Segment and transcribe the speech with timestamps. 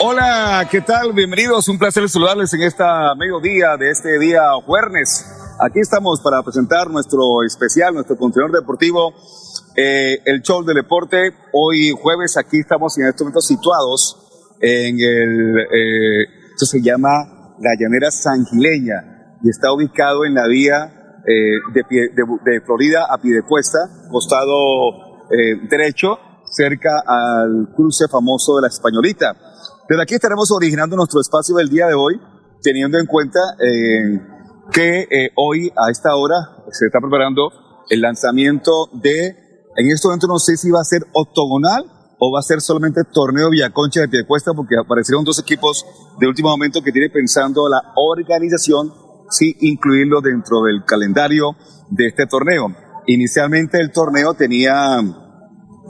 [0.00, 1.12] hola, ¿qué tal?
[1.12, 5.24] Bienvenidos, un placer saludarles en esta mediodía de este día jueves.
[5.60, 9.14] Aquí estamos para presentar nuestro especial, nuestro contenedor deportivo,
[9.76, 11.32] eh, el show del deporte.
[11.52, 17.70] Hoy jueves aquí estamos en estos momentos situados en el, eh, esto se llama la
[17.78, 20.92] llanera sangileña y está ubicado en la vía
[21.26, 23.78] eh, de, pie- de, Florida a Piedecuesta,
[24.10, 26.18] costado eh, derecho,
[26.50, 29.34] cerca al cruce famoso de la Españolita.
[29.88, 32.20] Desde aquí estaremos originando nuestro espacio del día de hoy,
[32.60, 34.20] teniendo en cuenta eh,
[34.72, 36.34] que eh, hoy a esta hora
[36.72, 37.52] se está preparando
[37.88, 39.28] el lanzamiento de,
[39.76, 41.84] en este momento no sé si va a ser octogonal
[42.18, 45.86] o va a ser solamente torneo Villaconcha de Piedecuesta, porque aparecieron dos equipos
[46.18, 48.92] de último momento que tiene pensando la organización
[49.30, 51.54] sí incluirlo dentro del calendario
[51.90, 52.74] de este torneo.
[53.06, 54.98] Inicialmente el torneo tenía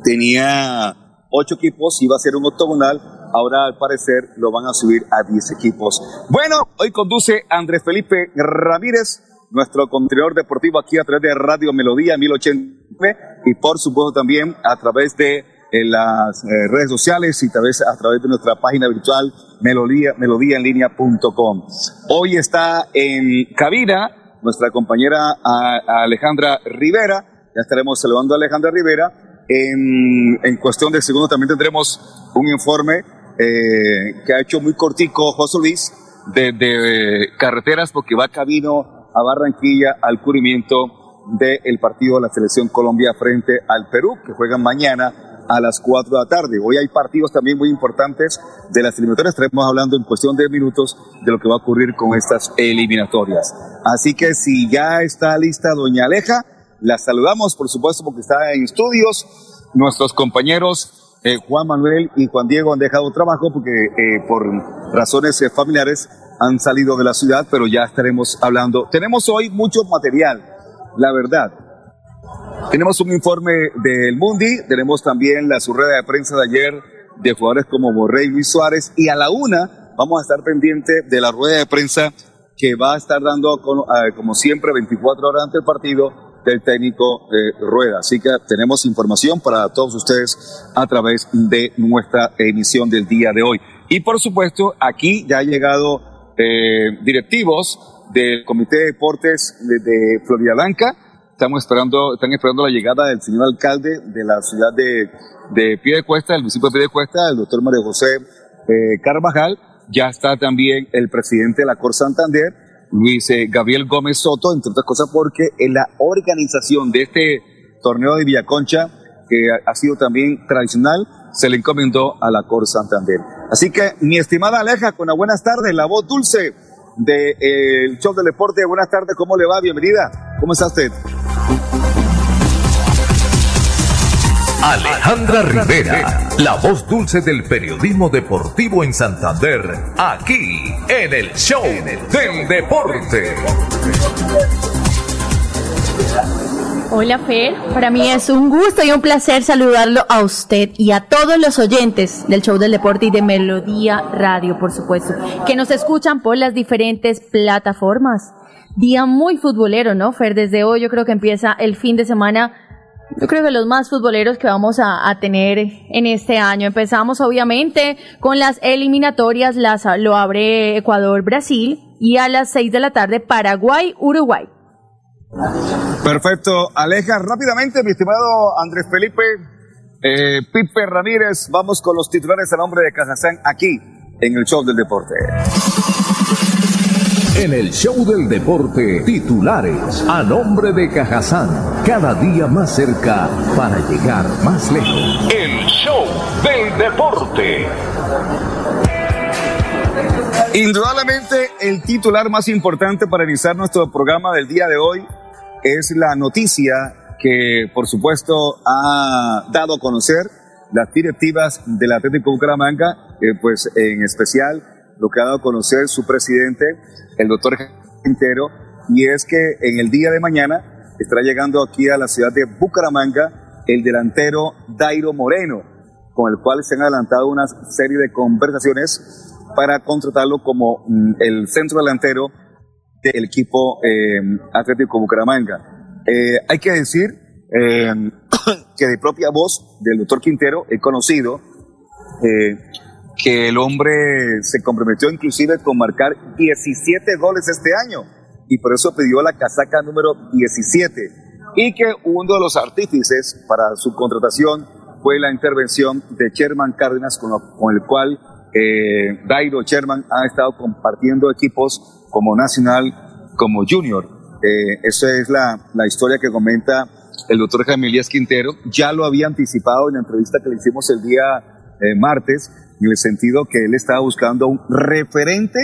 [0.04, 0.94] tenía
[1.30, 3.00] ocho equipos, iba a ser un octogonal,
[3.32, 6.00] ahora al parecer lo van a subir a 10 equipos.
[6.30, 12.16] Bueno, hoy conduce Andrés Felipe Ramírez, nuestro contenedor deportivo aquí a través de Radio Melodía
[12.18, 17.62] 1089 y por supuesto también a través de eh, las eh, redes sociales y tal
[17.62, 21.66] vez a través de nuestra página virtual melodía, melodíaenlínea.com.
[22.08, 24.10] Hoy está en cabina
[24.42, 25.34] nuestra compañera
[25.86, 29.44] Alejandra Rivera, ya estaremos saludando a Alejandra Rivera.
[29.48, 33.02] En, en cuestión de segundos también tendremos un informe
[33.38, 35.92] eh, que ha hecho muy cortico José Luis
[36.34, 41.06] de, de carreteras porque va camino a Barranquilla al cubrimiento
[41.38, 45.12] del partido de la selección Colombia frente al Perú que juegan mañana
[45.48, 46.58] a las 4 de la tarde.
[46.62, 49.34] Hoy hay partidos también muy importantes de las eliminatorias.
[49.34, 53.54] Estaremos hablando en cuestión de minutos de lo que va a ocurrir con estas eliminatorias.
[53.84, 56.44] Así que si ya está lista doña Aleja,
[56.80, 59.26] la saludamos, por supuesto, porque está en estudios.
[59.74, 64.46] Nuestros compañeros eh, Juan Manuel y Juan Diego han dejado trabajo porque eh, por
[64.94, 68.88] razones eh, familiares han salido de la ciudad, pero ya estaremos hablando.
[68.92, 70.40] Tenemos hoy mucho material,
[70.96, 71.50] la verdad.
[72.70, 76.74] Tenemos un informe del Mundi, tenemos también la rueda de prensa de ayer
[77.16, 80.92] de jugadores como Borrell y Luis Suárez, y a la una vamos a estar pendiente
[81.08, 82.12] de la rueda de prensa
[82.56, 83.60] que va a estar dando,
[84.14, 87.28] como siempre, 24 horas antes del partido del técnico
[87.60, 87.98] Rueda.
[87.98, 93.42] Así que tenemos información para todos ustedes a través de nuestra emisión del día de
[93.42, 93.60] hoy.
[93.88, 97.78] Y por supuesto, aquí ya ha llegado eh, directivos
[98.12, 100.96] del Comité de Deportes de, de Florida Blanca.
[101.32, 105.10] Estamos esperando, están esperando la llegada del señor alcalde de la ciudad de,
[105.50, 108.06] de Piedecuesta, del municipio de Piedecuesta, el doctor María José
[108.68, 109.58] eh, Carvajal.
[109.88, 112.54] Ya está también el presidente de la Cor Santander,
[112.92, 117.42] Luis eh, Gabriel Gómez Soto, entre otras cosas porque en la organización de este
[117.82, 118.88] torneo de Villaconcha,
[119.28, 123.18] que ha, sido también tradicional, se le encomendó a la Cor Santander.
[123.50, 126.54] Así que, mi estimada Aleja, con las buenas tardes, la voz dulce
[126.96, 128.64] del de, el show del deporte.
[128.64, 129.60] Buenas tardes, ¿cómo le va?
[129.60, 130.36] Bienvenida.
[130.40, 130.92] ¿Cómo está usted?
[134.66, 139.62] Alejandra Rivera, la voz dulce del periodismo deportivo en Santander,
[139.96, 143.32] aquí en el show del deporte.
[146.90, 151.02] Hola Fer, para mí es un gusto y un placer saludarlo a usted y a
[151.02, 155.14] todos los oyentes del show del deporte y de Melodía Radio, por supuesto,
[155.46, 158.34] que nos escuchan por las diferentes plataformas.
[158.74, 160.34] día muy futbolero, ¿no, Fer?
[160.34, 162.65] Desde hoy yo creo que empieza el fin de semana
[163.20, 166.66] yo creo que los más futboleros que vamos a, tener en este año.
[166.66, 172.90] Empezamos obviamente con las eliminatorias, las, lo abre Ecuador-Brasil y a las 6 de la
[172.90, 174.48] tarde Paraguay-Uruguay.
[176.04, 176.70] Perfecto.
[176.74, 179.22] Aleja rápidamente, mi estimado Andrés Felipe,
[180.02, 183.78] eh, Pipe Ramírez, vamos con los titulares a nombre de Cajazán aquí
[184.20, 185.14] en el Show del Deporte.
[187.38, 193.78] En el show del deporte, titulares a nombre de Cajazán, cada día más cerca para
[193.90, 195.30] llegar más lejos.
[195.34, 196.06] El show
[196.42, 197.66] del deporte.
[200.54, 205.06] Indudablemente el titular más importante para iniciar nuestro programa del día de hoy
[205.62, 210.24] es la noticia que por supuesto ha dado a conocer
[210.72, 215.88] las directivas del Atlético Bucaramanga, eh, pues en especial lo que ha dado a conocer
[215.88, 216.64] su presidente,
[217.18, 217.56] el doctor
[218.02, 218.48] Quintero,
[218.88, 222.44] y es que en el día de mañana estará llegando aquí a la ciudad de
[222.44, 225.62] Bucaramanga el delantero Dairo Moreno,
[226.14, 231.48] con el cual se han adelantado una serie de conversaciones para contratarlo como mm, el
[231.48, 232.28] centro delantero
[233.02, 234.20] del equipo eh,
[234.52, 236.02] Atlético Bucaramanga.
[236.06, 237.10] Eh, hay que decir
[237.50, 237.92] eh,
[238.76, 241.40] que de propia voz del doctor Quintero he conocido
[243.16, 243.92] que el hombre
[244.42, 248.04] se comprometió inclusive con marcar 17 goles este año
[248.48, 251.26] y por eso pidió la casaca número 17
[251.56, 254.66] y que uno de los artífices para su contratación
[255.02, 258.18] fue la intervención de Sherman Cárdenas con, con el cual
[258.52, 264.08] eh, Dairo Sherman ha estado compartiendo equipos como Nacional, como Junior.
[264.42, 266.88] Eh, esa es la, la historia que comenta
[267.28, 268.52] el doctor Jaime Elías Quintero.
[268.70, 271.22] Ya lo había anticipado en la entrevista que le hicimos el día
[271.80, 272.50] eh, martes
[272.80, 275.58] en el sentido que él estaba buscando un referente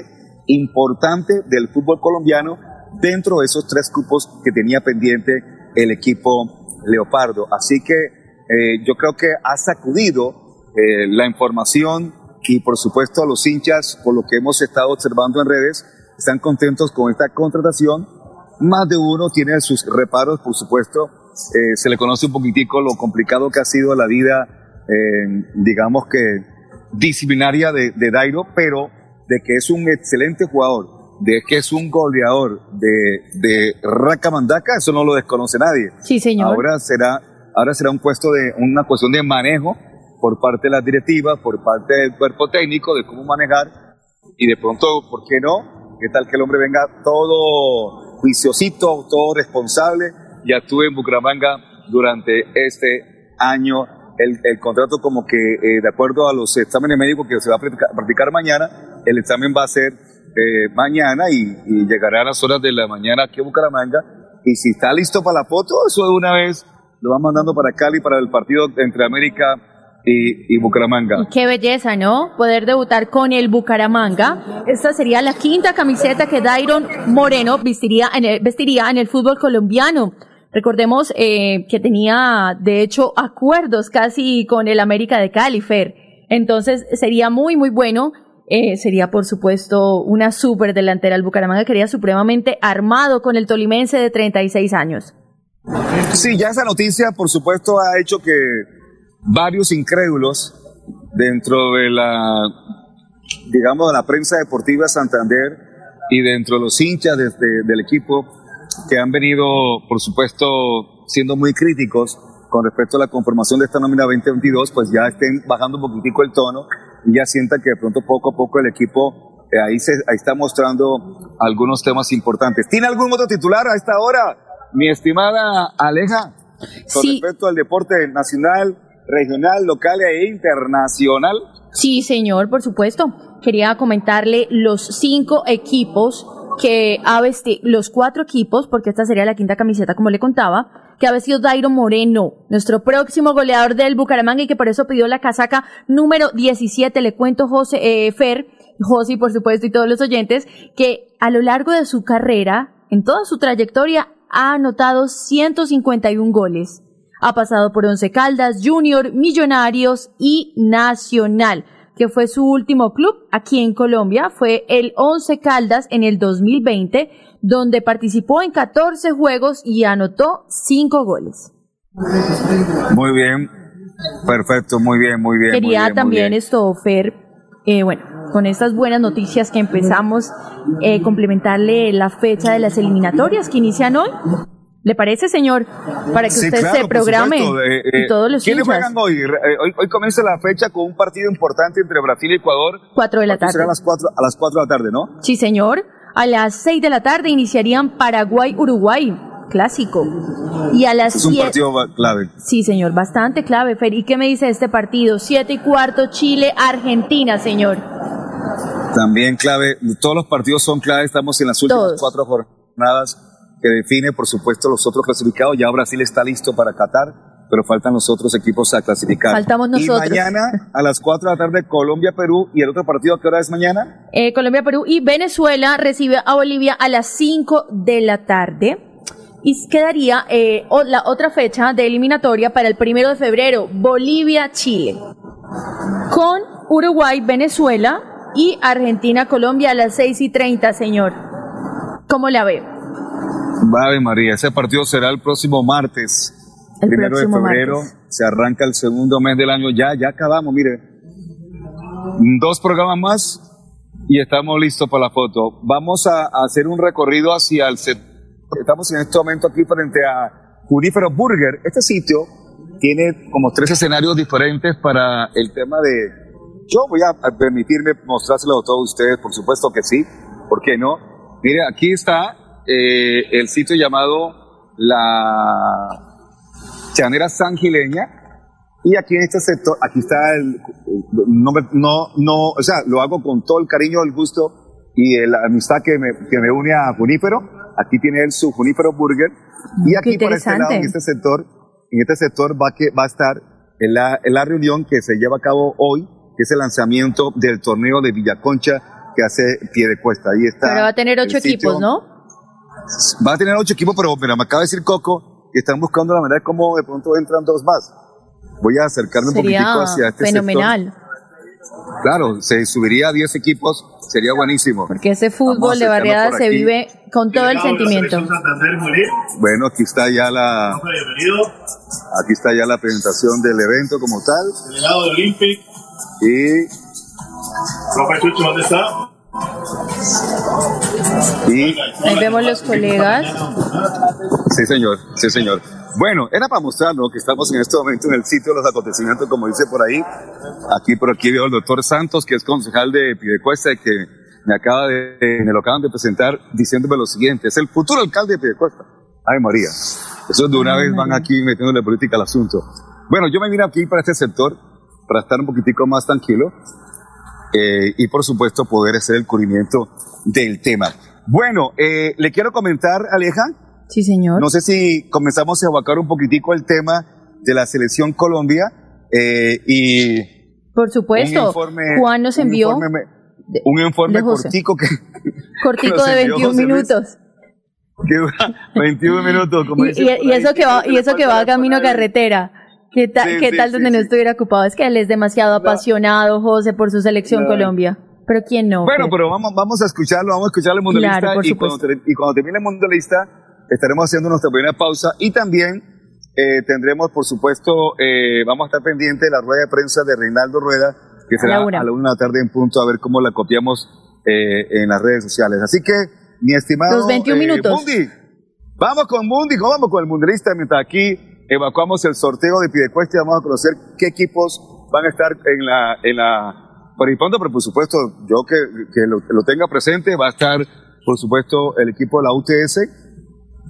[0.47, 2.59] importante del fútbol colombiano
[3.01, 5.33] dentro de esos tres cupos que tenía pendiente
[5.75, 7.47] el equipo Leopardo.
[7.53, 13.27] Así que eh, yo creo que ha sacudido eh, la información y por supuesto a
[13.27, 15.85] los hinchas, por lo que hemos estado observando en redes,
[16.19, 18.09] están contentos con esta contratación.
[18.61, 21.11] Más de uno tiene sus reparos, por supuesto.
[21.55, 24.59] Eh, se le conoce un poquitico lo complicado que ha sido la vida,
[25.55, 26.52] digamos que
[26.93, 28.91] disciplinaria de, Dairo, pero
[29.29, 34.93] de que es un excelente jugador, de que es un goleador de, de Racamandaca, eso
[34.93, 35.91] no lo desconoce nadie.
[36.03, 36.49] Sí, señor.
[36.49, 37.21] Ahora será,
[37.55, 39.77] ahora será un puesto de, una cuestión de manejo
[40.21, 43.97] por parte de las directivas, por parte del cuerpo técnico, de cómo manejar,
[44.37, 45.99] y de pronto, ¿por qué no?
[46.01, 50.13] ¿Qué tal que el hombre venga todo juiciosito, todo responsable,
[50.45, 51.57] y actúe en Bucaramanga
[51.91, 53.87] durante este año
[54.19, 57.59] el, contrato como que eh, de acuerdo a los exámenes médicos que se va a
[57.59, 58.69] practicar, mañana,
[59.07, 63.25] el examen va a ser eh, mañana y, llegará a las horas de la mañana
[63.25, 64.01] aquí a Bucaramanga.
[64.45, 66.67] Y si está listo para la foto, eso de una vez
[67.01, 69.57] lo va mandando para Cali para el partido entre América
[70.05, 71.29] y, Bucaramanga.
[71.31, 72.33] qué belleza, ¿no?
[72.37, 74.65] Poder debutar con el Bucaramanga.
[74.67, 79.39] Esta sería la quinta camiseta que Dairon Moreno vestiría en el, vestiría en el fútbol
[79.39, 80.13] colombiano.
[80.53, 85.95] Recordemos eh, que tenía, de hecho, acuerdos casi con el América de Cali, Fer.
[86.29, 88.13] Entonces sería muy, muy bueno.
[88.49, 91.17] Eh, sería, por supuesto, una súper delantera.
[91.17, 95.15] El Bucaramanga quería supremamente armado con el tolimense de 36 años.
[96.13, 98.33] Sí, ya esa noticia, por supuesto, ha hecho que
[99.23, 100.55] varios incrédulos
[101.15, 102.43] dentro de la,
[103.51, 105.59] digamos, de la prensa deportiva Santander
[106.11, 108.42] y dentro de los hinchas del equipo
[108.89, 109.45] que han venido,
[109.89, 110.47] por supuesto,
[111.07, 115.43] siendo muy críticos con respecto a la conformación de esta nómina 2022, pues ya estén
[115.49, 116.67] bajando un poquitico el tono
[117.07, 120.17] y ya sientan que de pronto poco a poco el equipo eh, ahí, se, ahí
[120.17, 122.69] está mostrando algunos temas importantes.
[122.69, 126.35] ¿Tiene algún otro titular a esta hora, mi estimada Aleja?
[126.93, 128.77] Con respecto al deporte nacional,
[129.09, 131.37] regional, local e internacional.
[131.73, 133.13] Sí, señor, por supuesto.
[133.43, 136.27] Quería comentarle los cinco equipos
[136.61, 140.97] que ha vestido, los cuatro equipos, porque esta sería la quinta camiseta como le contaba,
[140.99, 145.09] que ha vestido Dairo Moreno, nuestro próximo goleador del Bucaramanga y que por eso pidió
[145.09, 147.01] la casaca número 17.
[147.01, 148.47] Le cuento José, eh, Fer,
[148.81, 153.05] José por supuesto y todos los oyentes, que a lo largo de su carrera, en
[153.05, 156.83] toda su trayectoria, ha anotado 151 goles.
[157.21, 161.65] Ha pasado por Once Caldas, Junior, Millonarios y Nacional
[161.97, 167.11] que fue su último club aquí en Colombia, fue el Once Caldas en el 2020,
[167.43, 171.53] donde participó en 14 juegos y anotó 5 goles.
[172.95, 173.51] Muy bien,
[174.27, 175.53] perfecto, muy bien, muy bien.
[175.53, 177.15] Quería también esto, Fer,
[177.67, 180.33] eh, bueno, con estas buenas noticias que empezamos,
[180.81, 184.09] eh, complementarle la fecha de las eliminatorias que inician hoy.
[184.85, 185.65] ¿Le parece, señor?
[186.13, 187.37] Para que Sí, usted claro, se programe.
[187.39, 188.83] Eh, y todos los ¿Quiénes hinchas.
[188.91, 189.13] juegan hoy?
[189.15, 189.73] Eh, hoy?
[189.79, 192.81] Hoy comienza la fecha con un partido importante entre Brasil y Ecuador.
[192.95, 193.65] Cuatro de la Esto será tarde.
[193.65, 195.23] a las cuatro, a las cuatro de la tarde, ¿no?
[195.23, 195.85] Sí, señor.
[196.15, 199.17] A las 6 de la tarde iniciarían Paraguay-Uruguay,
[199.49, 200.05] clásico.
[200.75, 201.47] Y a las Es un 7...
[201.47, 202.29] partido clave.
[202.37, 203.95] Sí, señor, bastante clave, Fer.
[203.95, 205.19] ¿Y qué me dice este partido?
[205.19, 207.79] Siete y cuarto, Chile-Argentina, señor.
[208.95, 209.79] También clave.
[210.01, 211.05] Todos los partidos son clave.
[211.05, 212.01] Estamos en las últimas Todos.
[212.01, 213.32] cuatro jornadas
[213.63, 215.57] que define, por supuesto, los otros clasificados.
[215.57, 217.15] Ya Brasil está listo para Qatar,
[217.49, 219.33] pero faltan los otros equipos a clasificar.
[219.33, 220.07] Faltamos nosotros.
[220.07, 220.41] Y mañana
[220.73, 222.51] a las cuatro de la tarde Colombia-Perú.
[222.55, 224.09] ¿Y el otro partido a qué hora es mañana?
[224.13, 228.89] Eh, Colombia, Perú y Venezuela recibe a Bolivia a las 5 de la tarde.
[229.45, 234.99] Y quedaría eh, la otra fecha de eliminatoria para el primero de febrero, Bolivia-Chile.
[236.11, 238.03] Con Uruguay, Venezuela
[238.35, 241.13] y Argentina-Colombia a las 6 y 30, señor.
[242.09, 242.72] ¿Cómo la ve?
[243.87, 246.35] Ave María, ese partido será el próximo martes.
[246.81, 248.07] El primero de febrero martes.
[248.09, 249.71] se arranca el segundo mes del año.
[249.71, 250.81] Ya, ya acabamos, mire.
[252.41, 253.53] Dos programas más
[254.09, 255.61] y estamos listos para la foto.
[255.63, 257.77] Vamos a, a hacer un recorrido hacia el.
[257.77, 261.61] Estamos en este momento aquí frente a Junífero Burger.
[261.65, 262.27] Este sitio
[262.81, 266.23] tiene como tres escenarios diferentes para el tema de...
[266.69, 270.05] Yo voy a a permitirme mostrárselo a todos ustedes, por supuesto que sí.
[270.49, 271.39] ¿Por qué no?
[271.43, 276.13] Mire, aquí está eh, el sitio llamado La
[276.95, 278.21] Llanera Sangileña.
[278.85, 280.61] Y aquí en este sector, aquí está el,
[281.13, 285.47] no, no, no, o sea, lo hago con todo el cariño, el gusto y la
[285.47, 287.39] amistad que me, que me une a Junífero.
[287.79, 289.31] Aquí tiene él su Junífero Burger.
[289.87, 291.47] Y aquí por este lado, en este sector,
[291.91, 293.41] en este sector va, que, va a estar
[293.79, 296.05] en la, en la reunión que se lleva a cabo hoy,
[296.37, 298.83] que es el lanzamiento del torneo de Villaconcha
[299.15, 299.43] que hace
[299.73, 300.31] pie de cuesta.
[300.31, 300.69] Ahí está.
[300.69, 302.12] Ahora va a tener ocho equipos, ¿no?
[303.27, 306.15] Va a tener ocho equipos, pero mira, me acaba de decir Coco que están buscando
[306.15, 307.93] la manera de cómo de pronto entran dos más.
[308.63, 310.85] Voy a acercarme un poquitico hacia este fenomenal.
[310.85, 311.03] sector.
[312.03, 314.87] Claro, se subiría a 10 equipos, sería buenísimo.
[314.89, 318.19] Porque ese fútbol de barriada se vive con todo el sentimiento.
[319.39, 324.71] Bueno, aquí está ya la, aquí está ya la presentación del evento como tal.
[324.71, 325.61] Delegado de Olympic,
[326.23, 326.67] Y,
[327.95, 329.11] profe Chucho, ¿dónde está?
[331.49, 333.27] Y Ahí vemos los colegas.
[334.57, 335.61] Sí, señor, sí, señor.
[335.99, 339.29] Bueno, era para mostrarnos que estamos en este momento en el sitio de los acontecimientos,
[339.29, 340.03] como dice por ahí.
[340.81, 343.91] Aquí por aquí veo al doctor Santos, que es concejal de Pidecuesta, que
[344.47, 348.35] me acaba de, me lo acaban de presentar diciéndome lo siguiente, es el futuro alcalde
[348.35, 348.85] de Pidecuesta.
[349.25, 349.69] Ay, María.
[350.29, 352.59] Eso de una vez van aquí metiéndole política al asunto.
[353.11, 354.57] Bueno, yo me vine aquí para este sector,
[355.07, 356.53] para estar un poquitico más tranquilo,
[357.53, 359.91] eh, y por supuesto poder hacer el cubrimiento
[360.25, 360.89] del tema.
[361.27, 363.43] Bueno, eh, le quiero comentar, Aleja,
[363.89, 364.41] Sí, señor.
[364.41, 367.07] no sé si comenzamos a evacuar un poquitico el tema
[367.43, 368.65] de la selección Colombia
[369.13, 371.49] eh, y Por supuesto.
[371.49, 373.01] informe, Juan nos un envió informe,
[373.65, 374.87] un informe cortico que,
[375.63, 376.67] cortico de envió 21 José Luis.
[376.67, 377.19] minutos.
[378.09, 379.67] que dura 21 minutos.
[379.69, 382.53] Como Y, dice y- eso que va, y eso que va camino a carretera.
[382.95, 384.65] ¿Qué, ta- Sí, qué sí, tal sí, donde no estuviera ocupado?
[384.65, 387.49] Es que él es demasiado apasionado, José, por su selección No.
[387.49, 387.99] Colombia.
[388.27, 388.85] Pero ¿quién no?
[388.85, 391.77] Bueno, pero vamos, vamos a escucharlo, vamos a escuchar el mundialista Claro, por y, cuando,
[391.77, 395.83] y termine el mundialista estaremos haciendo nuestra primera pausa y también
[396.37, 400.17] eh, tendremos, por supuesto, eh, vamos a estar pendientes de la rueda de prensa de
[400.17, 400.97] Reinaldo Rueda,
[401.29, 403.33] que será la a la una de la tarde en punto, a ver cómo la
[403.33, 403.89] copiamos
[404.25, 405.61] eh, en las redes sociales.
[405.63, 405.93] Así que,
[406.41, 407.73] mi estimado Los 21 eh, minutos.
[407.73, 408.09] Mundi,
[408.77, 413.21] vamos con Mundi, vamos con el mundialista, mientras aquí evacuamos el sorteo de Pidecuesta y
[413.21, 417.63] vamos a conocer qué equipos van a estar en la, en la participando, pero por
[417.63, 417.97] supuesto,
[418.29, 418.57] yo que,
[418.93, 420.59] que lo, lo tenga presente, va a estar,
[421.05, 422.75] por supuesto, el equipo de la UTS,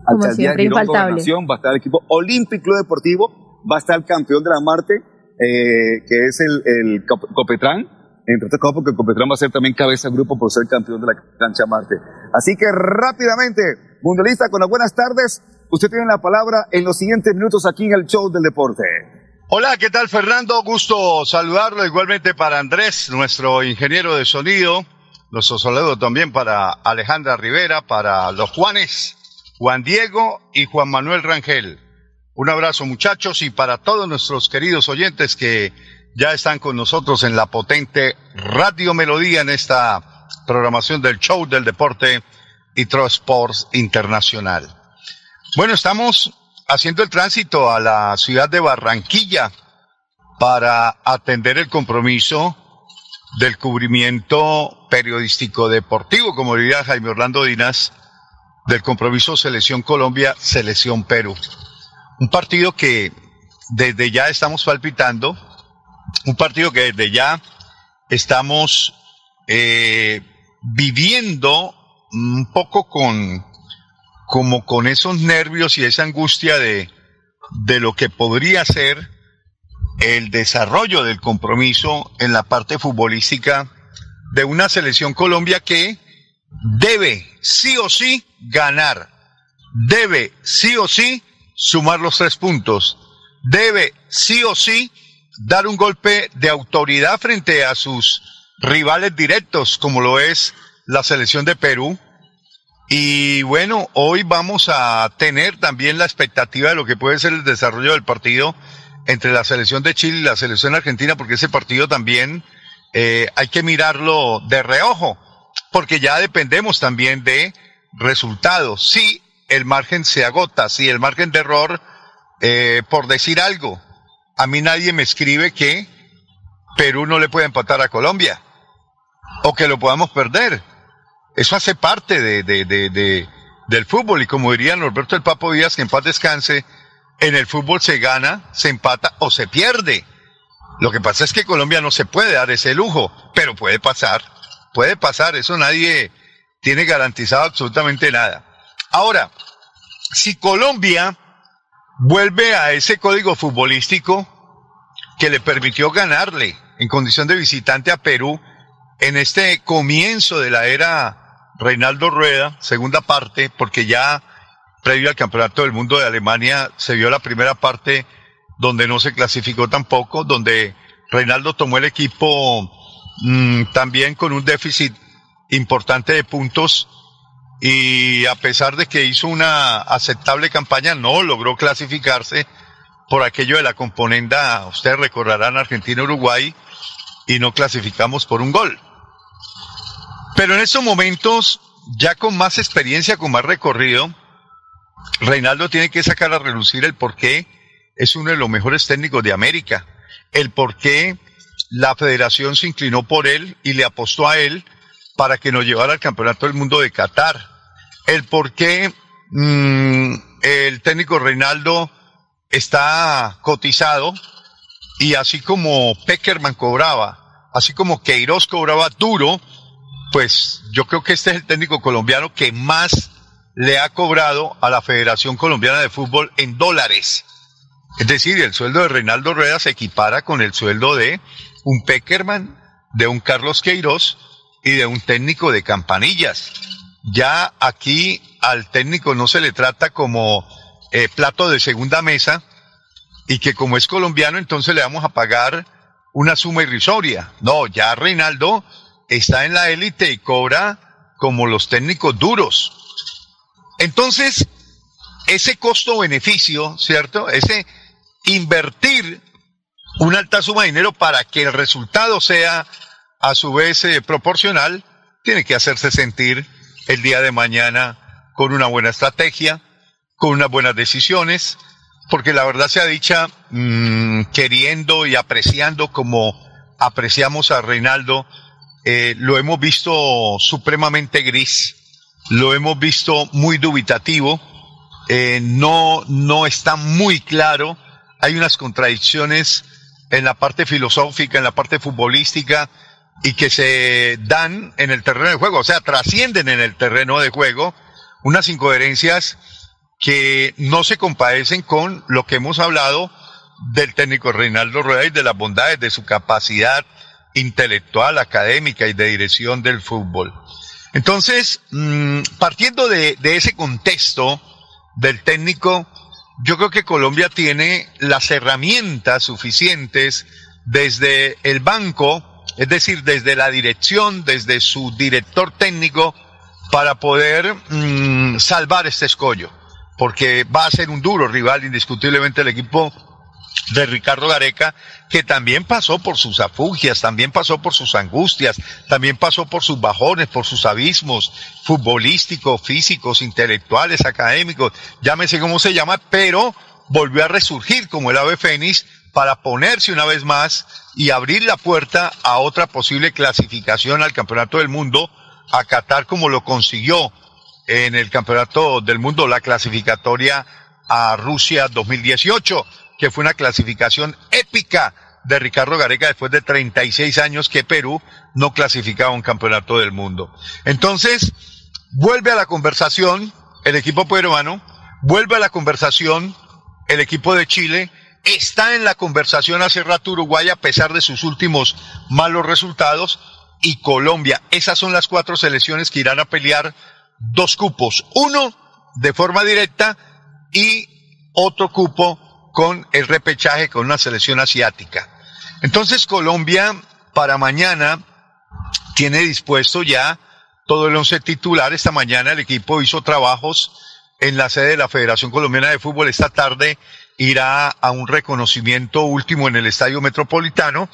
[0.05, 1.23] Como Alcaldía siempre, infaltable.
[1.49, 4.61] Va a estar el equipo Olímpico Club Deportivo, va a estar el campeón de la
[4.61, 7.87] Marte, eh, que es el, el Cop- Copetrán,
[8.27, 11.01] entre otras cosas porque Copetrán va a ser también cabeza de grupo por ser campeón
[11.01, 11.95] de la cancha Marte.
[12.35, 13.63] Así que rápidamente,
[14.03, 17.95] mundialista, con las buenas tardes, usted tiene la palabra en los siguientes minutos aquí en
[17.95, 18.83] el show del deporte.
[19.55, 20.63] Hola, ¿qué tal Fernando?
[20.63, 24.87] Gusto saludarlo igualmente para Andrés, nuestro ingeniero de sonido.
[25.31, 29.15] Nuestro saludo también para Alejandra Rivera, para los Juanes,
[29.59, 31.79] Juan Diego y Juan Manuel Rangel.
[32.33, 35.75] Un abrazo muchachos y para todos nuestros queridos oyentes que
[36.17, 41.65] ya están con nosotros en la potente Radio Melodía en esta programación del show del
[41.65, 42.23] deporte
[42.75, 44.75] y Sports Internacional.
[45.57, 46.33] Bueno, estamos
[46.73, 49.53] haciendo el tránsito a la ciudad de Barranquilla
[50.39, 52.57] para atender el compromiso
[53.39, 57.93] del cubrimiento periodístico deportivo, como diría Jaime Orlando Dinas,
[58.67, 61.37] del compromiso Selección Colombia, Selección Perú.
[62.21, 63.13] Un partido que
[63.71, 65.37] desde ya estamos palpitando,
[66.25, 67.43] un partido que desde ya
[68.09, 68.95] estamos
[69.47, 70.23] eh,
[70.63, 71.75] viviendo
[72.13, 73.45] un poco con,
[74.33, 76.89] como con esos nervios y esa angustia de,
[77.67, 79.11] de lo que podría ser
[80.01, 83.71] el desarrollo del compromiso en la parte futbolística
[84.33, 85.99] de una selección Colombia que
[86.79, 89.11] debe sí o sí ganar,
[89.75, 91.23] debe sí o sí
[91.55, 92.97] sumar los tres puntos,
[93.43, 94.91] debe sí o sí
[95.45, 98.23] dar un golpe de autoridad frente a sus
[98.61, 100.55] rivales directos, como lo es
[100.87, 101.99] la selección de Perú.
[102.89, 107.45] Y bueno, hoy vamos a tener también la expectativa de lo que puede ser el
[107.45, 108.55] desarrollo del partido
[109.07, 112.45] entre la selección de Chile y la selección argentina, porque ese partido también
[112.93, 115.19] eh, hay que mirarlo de reojo,
[115.71, 117.55] porque ya dependemos también de
[117.95, 118.91] resultados.
[118.91, 121.81] Si el margen se agota, si el margen de error,
[122.41, 123.81] eh, por decir algo,
[124.37, 125.87] a mí nadie me escribe que
[126.77, 128.41] Perú no le puede empatar a Colombia
[129.45, 130.63] o que lo podamos perder.
[131.37, 133.29] Eso hace parte de, de, de,
[133.69, 136.65] del fútbol y como diría Norberto el Papo Díaz, que en paz descanse,
[137.21, 140.05] en el fútbol se gana, se empata o se pierde.
[140.81, 144.23] Lo que pasa es que Colombia no se puede dar ese lujo, pero puede pasar,
[144.75, 146.11] puede pasar, eso nadie
[146.61, 148.45] tiene garantizado absolutamente nada.
[148.91, 149.31] Ahora,
[150.13, 151.17] si Colombia
[151.99, 154.29] vuelve a ese código futbolístico
[155.19, 158.41] que le permitió ganarle en condición de visitante a Perú
[158.99, 161.22] en este comienzo de la era
[161.63, 164.23] Reinaldo Rueda, segunda parte, porque ya
[164.83, 168.05] previo al Campeonato del Mundo de Alemania se vio la primera parte
[168.59, 170.75] donde no se clasificó tampoco, donde
[171.11, 172.71] Reinaldo tomó el equipo
[173.23, 174.95] mm, también con un déficit
[175.51, 176.89] importante de puntos
[177.61, 182.47] y a pesar de que hizo una aceptable campaña, no logró clasificarse
[183.09, 186.55] por aquello de la componenda, ustedes recordarán Argentina-Uruguay,
[187.27, 188.81] y no clasificamos por un gol.
[190.37, 191.61] Pero en estos momentos,
[191.99, 194.15] ya con más experiencia, con más recorrido,
[195.21, 197.47] Reinaldo tiene que sacar a relucir el por qué
[197.97, 199.87] es uno de los mejores técnicos de América,
[200.33, 201.19] el por qué
[201.71, 204.65] la federación se inclinó por él y le apostó a él
[205.17, 207.49] para que nos llevara al Campeonato del Mundo de Qatar,
[208.07, 208.93] el por qué
[209.31, 211.91] mm, el técnico Reinaldo
[212.51, 214.15] está cotizado
[214.99, 219.41] y así como Peckerman cobraba, así como Queiroz cobraba duro,
[220.13, 223.11] pues yo creo que este es el técnico colombiano que más
[223.55, 227.25] le ha cobrado a la Federación Colombiana de Fútbol en dólares.
[227.99, 231.21] Es decir, el sueldo de Reinaldo Rueda se equipara con el sueldo de
[231.65, 232.59] un Peckerman,
[232.95, 234.19] de un Carlos Queiroz
[234.63, 236.53] y de un técnico de campanillas.
[237.03, 240.47] Ya aquí al técnico no se le trata como
[240.93, 242.43] eh, plato de segunda mesa
[243.29, 245.67] y que como es colombiano entonces le vamos a pagar
[246.13, 247.33] una suma irrisoria.
[247.41, 248.65] No, ya Reinaldo
[249.17, 252.73] está en la élite y cobra como los técnicos duros.
[253.79, 254.47] Entonces,
[255.27, 257.29] ese costo-beneficio, ¿cierto?
[257.29, 257.67] Ese
[258.25, 259.21] invertir
[259.99, 262.67] una alta suma de dinero para que el resultado sea
[263.21, 264.85] a su vez eh, proporcional,
[265.23, 266.47] tiene que hacerse sentir
[266.89, 269.61] el día de mañana con una buena estrategia,
[270.17, 271.59] con unas buenas decisiones,
[272.11, 276.35] porque la verdad sea dicha, mm, queriendo y apreciando como
[276.79, 278.27] apreciamos a Reinaldo,
[278.85, 281.77] eh, lo hemos visto supremamente gris,
[282.31, 284.41] lo hemos visto muy dubitativo,
[285.09, 287.77] eh, no, no está muy claro,
[288.21, 289.65] hay unas contradicciones
[290.11, 292.69] en la parte filosófica, en la parte futbolística,
[293.23, 297.21] y que se dan en el terreno de juego, o sea, trascienden en el terreno
[297.21, 297.75] de juego
[298.25, 299.39] unas incoherencias
[300.01, 303.11] que no se compadecen con lo que hemos hablado
[303.73, 306.85] del técnico Reinaldo Rueda y de las bondades de su capacidad
[307.35, 310.33] intelectual, académica y de dirección del fútbol.
[310.93, 314.41] Entonces, mm, partiendo de, ese contexto
[314.97, 315.87] del técnico,
[316.45, 320.27] yo creo que Colombia tiene las herramientas suficientes
[320.67, 326.15] desde el banco, es decir, desde la dirección, desde su director técnico,
[326.71, 329.51] para poder mm, salvar este escollo,
[329.97, 332.93] porque va a ser un duro rival indiscutiblemente el equipo
[333.71, 334.75] de Ricardo Gareca,
[335.09, 338.57] que también pasó por sus afugias, también pasó por sus angustias,
[338.89, 341.33] también pasó por sus bajones, por sus abismos
[341.65, 346.55] futbolísticos, físicos, intelectuales, académicos, llámese como se llama, pero
[346.89, 351.57] volvió a resurgir como el ave fénix para ponerse una vez más y abrir la
[351.57, 355.11] puerta a otra posible clasificación al Campeonato del Mundo,
[355.51, 357.13] a Qatar como lo consiguió
[357.67, 360.47] en el Campeonato del Mundo, la clasificatoria
[360.89, 362.67] a Rusia 2018,
[362.99, 368.03] que fue una clasificación épica de Ricardo Gareca después de 36 años que Perú
[368.35, 370.35] no clasificaba un campeonato del mundo.
[370.65, 371.33] Entonces,
[371.93, 373.33] vuelve a la conversación
[373.65, 374.61] el equipo peruano,
[375.03, 376.35] vuelve a la conversación
[376.89, 377.91] el equipo de Chile,
[378.25, 381.77] está en la conversación hace rato Uruguay a pesar de sus últimos
[382.11, 383.21] malos resultados
[383.61, 384.43] y Colombia.
[384.51, 386.75] Esas son las cuatro selecciones que irán a pelear
[387.19, 388.05] dos cupos.
[388.15, 388.53] Uno
[388.97, 389.97] de forma directa
[390.51, 390.89] y
[391.33, 392.19] otro cupo
[392.53, 395.09] con el repechaje con una selección asiática.
[395.63, 396.75] Entonces Colombia
[397.15, 398.01] para mañana
[398.95, 400.19] tiene dispuesto ya
[400.67, 401.73] todo el once titular.
[401.73, 403.73] Esta mañana el equipo hizo trabajos
[404.21, 406.09] en la sede de la Federación Colombiana de Fútbol.
[406.09, 406.79] Esta tarde
[407.19, 410.89] irá a un reconocimiento último en el Estadio Metropolitano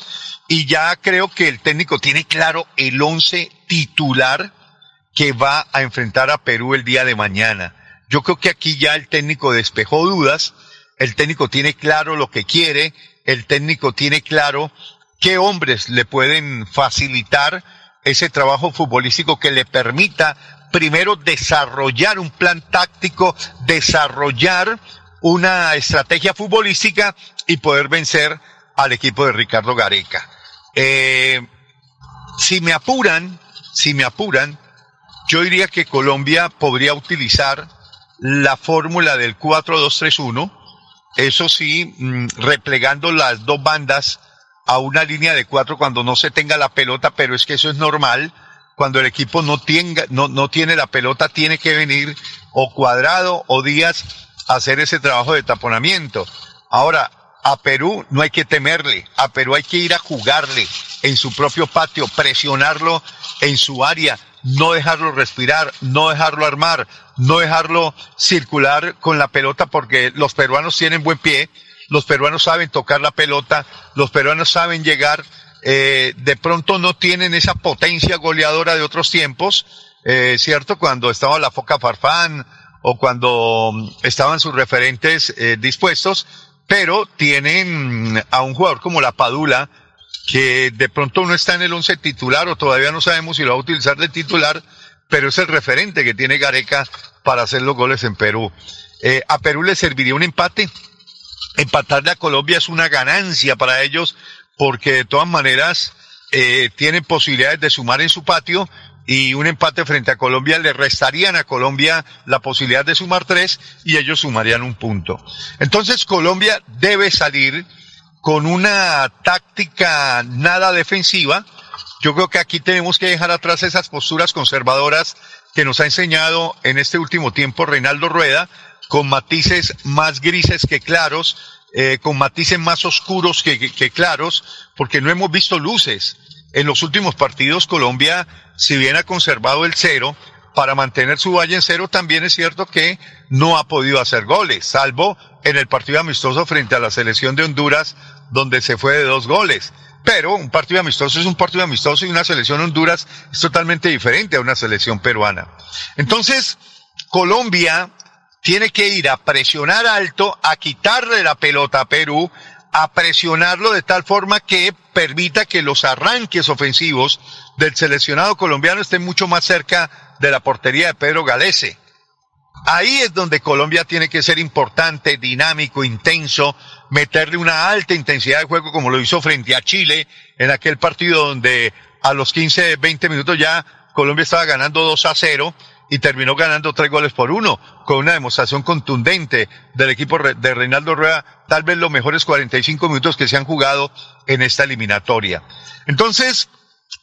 [0.49, 4.53] y ya creo que el técnico tiene claro el once titular
[5.15, 7.75] que va a enfrentar a Perú el día de mañana.
[8.09, 10.55] Yo creo que aquí ya el técnico despejó dudas,
[10.99, 12.93] el técnico tiene claro lo que quiere,
[13.25, 14.73] el técnico tiene claro
[15.21, 17.65] qué hombres le pueden facilitar
[18.05, 20.37] ese trabajo futbolístico que le permita
[20.73, 23.35] primero desarrollar un plan táctico,
[23.67, 24.79] desarrollar
[25.21, 27.15] una estrategia futbolística
[27.47, 28.41] y poder vencer
[28.77, 30.29] al equipo de Ricardo Gareca.
[30.75, 31.41] Eh,
[32.39, 33.39] si me apuran,
[33.73, 34.59] si me apuran,
[35.29, 37.69] yo diría que Colombia podría utilizar
[38.19, 40.58] la fórmula del 4-2-3-1
[41.19, 44.21] eso sí, mm, replegando las dos bandas
[44.67, 47.71] a una línea de cuatro cuando no se tenga la pelota, pero es que eso
[47.71, 48.33] es normal.
[48.77, 52.17] Cuando el equipo no, tenga, no, no tiene la pelota, tiene que venir
[52.53, 54.05] o Cuadrado o Díaz
[54.47, 56.25] a hacer ese trabajo de taponamiento.
[56.71, 57.11] Ahora,
[57.43, 60.69] a Perú no hay que temerle, a Perú hay que ir a jugarle
[61.03, 63.03] en su propio patio, presionarlo
[63.41, 64.17] en su área,
[64.57, 70.77] no dejarlo respirar, no dejarlo armar, no dejarlo circular con la pelota porque los peruanos
[70.77, 71.51] tienen buen pie,
[71.89, 75.25] los peruanos saben tocar la pelota, los peruanos saben llegar,
[75.63, 79.67] eh, de pronto no tienen esa potencia goleadora de otros tiempos,
[80.05, 80.79] eh, ¿cierto?
[80.79, 82.47] Cuando estaba la Foca Farfán
[82.83, 86.27] o cuando mm, estaban sus referentes eh, dispuestos,
[86.67, 89.69] pero tienen a un jugador como la Padula,
[90.29, 93.51] que de pronto no está en el once titular o todavía no sabemos si lo
[93.51, 94.63] va a utilizar de titular,
[95.09, 96.85] pero es el referente que tiene Gareca
[97.25, 98.53] para hacer los goles en Perú.
[99.03, 100.69] Eh, a Perú le serviría un empate.
[101.57, 104.17] Empatarle a Colombia es una ganancia para ellos
[104.59, 105.95] porque de todas maneras
[106.31, 108.69] eh, tienen posibilidades de sumar en su patio
[109.07, 113.59] y un empate frente a Colombia le restarían a Colombia la posibilidad de sumar tres
[113.83, 115.25] y ellos sumarían un punto.
[115.59, 117.65] Entonces Colombia debe salir
[118.21, 121.45] con una táctica nada defensiva.
[122.01, 125.17] Yo creo que aquí tenemos que dejar atrás esas posturas conservadoras
[125.55, 128.49] que nos ha enseñado en este último tiempo Reinaldo Rueda,
[128.89, 131.37] con matices más grises que claros,
[131.75, 134.45] eh, con matices más oscuros que, que, claros,
[134.77, 136.17] porque no hemos visto luces.
[136.53, 138.27] En los últimos partidos Colombia,
[138.57, 140.17] si bien ha conservado el cero,
[140.59, 142.99] para mantener su valle en cero, también es cierto que
[143.31, 147.45] no ha podido hacer goles, salvo en el partido amistoso frente a la selección de
[147.45, 147.95] Honduras,
[148.33, 149.73] donde se fue de dos goles.
[150.03, 154.37] Pero un partido amistoso es un partido amistoso y una selección Honduras es totalmente diferente
[154.37, 155.47] a una selección peruana.
[155.97, 156.59] Entonces,
[157.09, 157.91] Colombia
[158.43, 162.33] tiene que ir a presionar alto, a quitarle la pelota a Perú,
[162.73, 167.21] a presionarlo de tal forma que permita que los arranques ofensivos
[167.57, 171.79] del seleccionado colombiano estén mucho más cerca de la portería de Pedro Galese.
[172.67, 176.57] Ahí es donde Colombia tiene que ser importante, dinámico, intenso,
[176.91, 181.29] meterle una alta intensidad de juego como lo hizo frente a Chile en aquel partido
[181.29, 185.55] donde a los 15, 20 minutos ya Colombia estaba ganando 2 a 0
[185.91, 190.95] y terminó ganando tres goles por uno, con una demostración contundente del equipo de Reinaldo
[190.95, 193.91] Rueda, tal vez los mejores 45 minutos que se han jugado
[194.27, 195.43] en esta eliminatoria.
[195.87, 196.49] Entonces,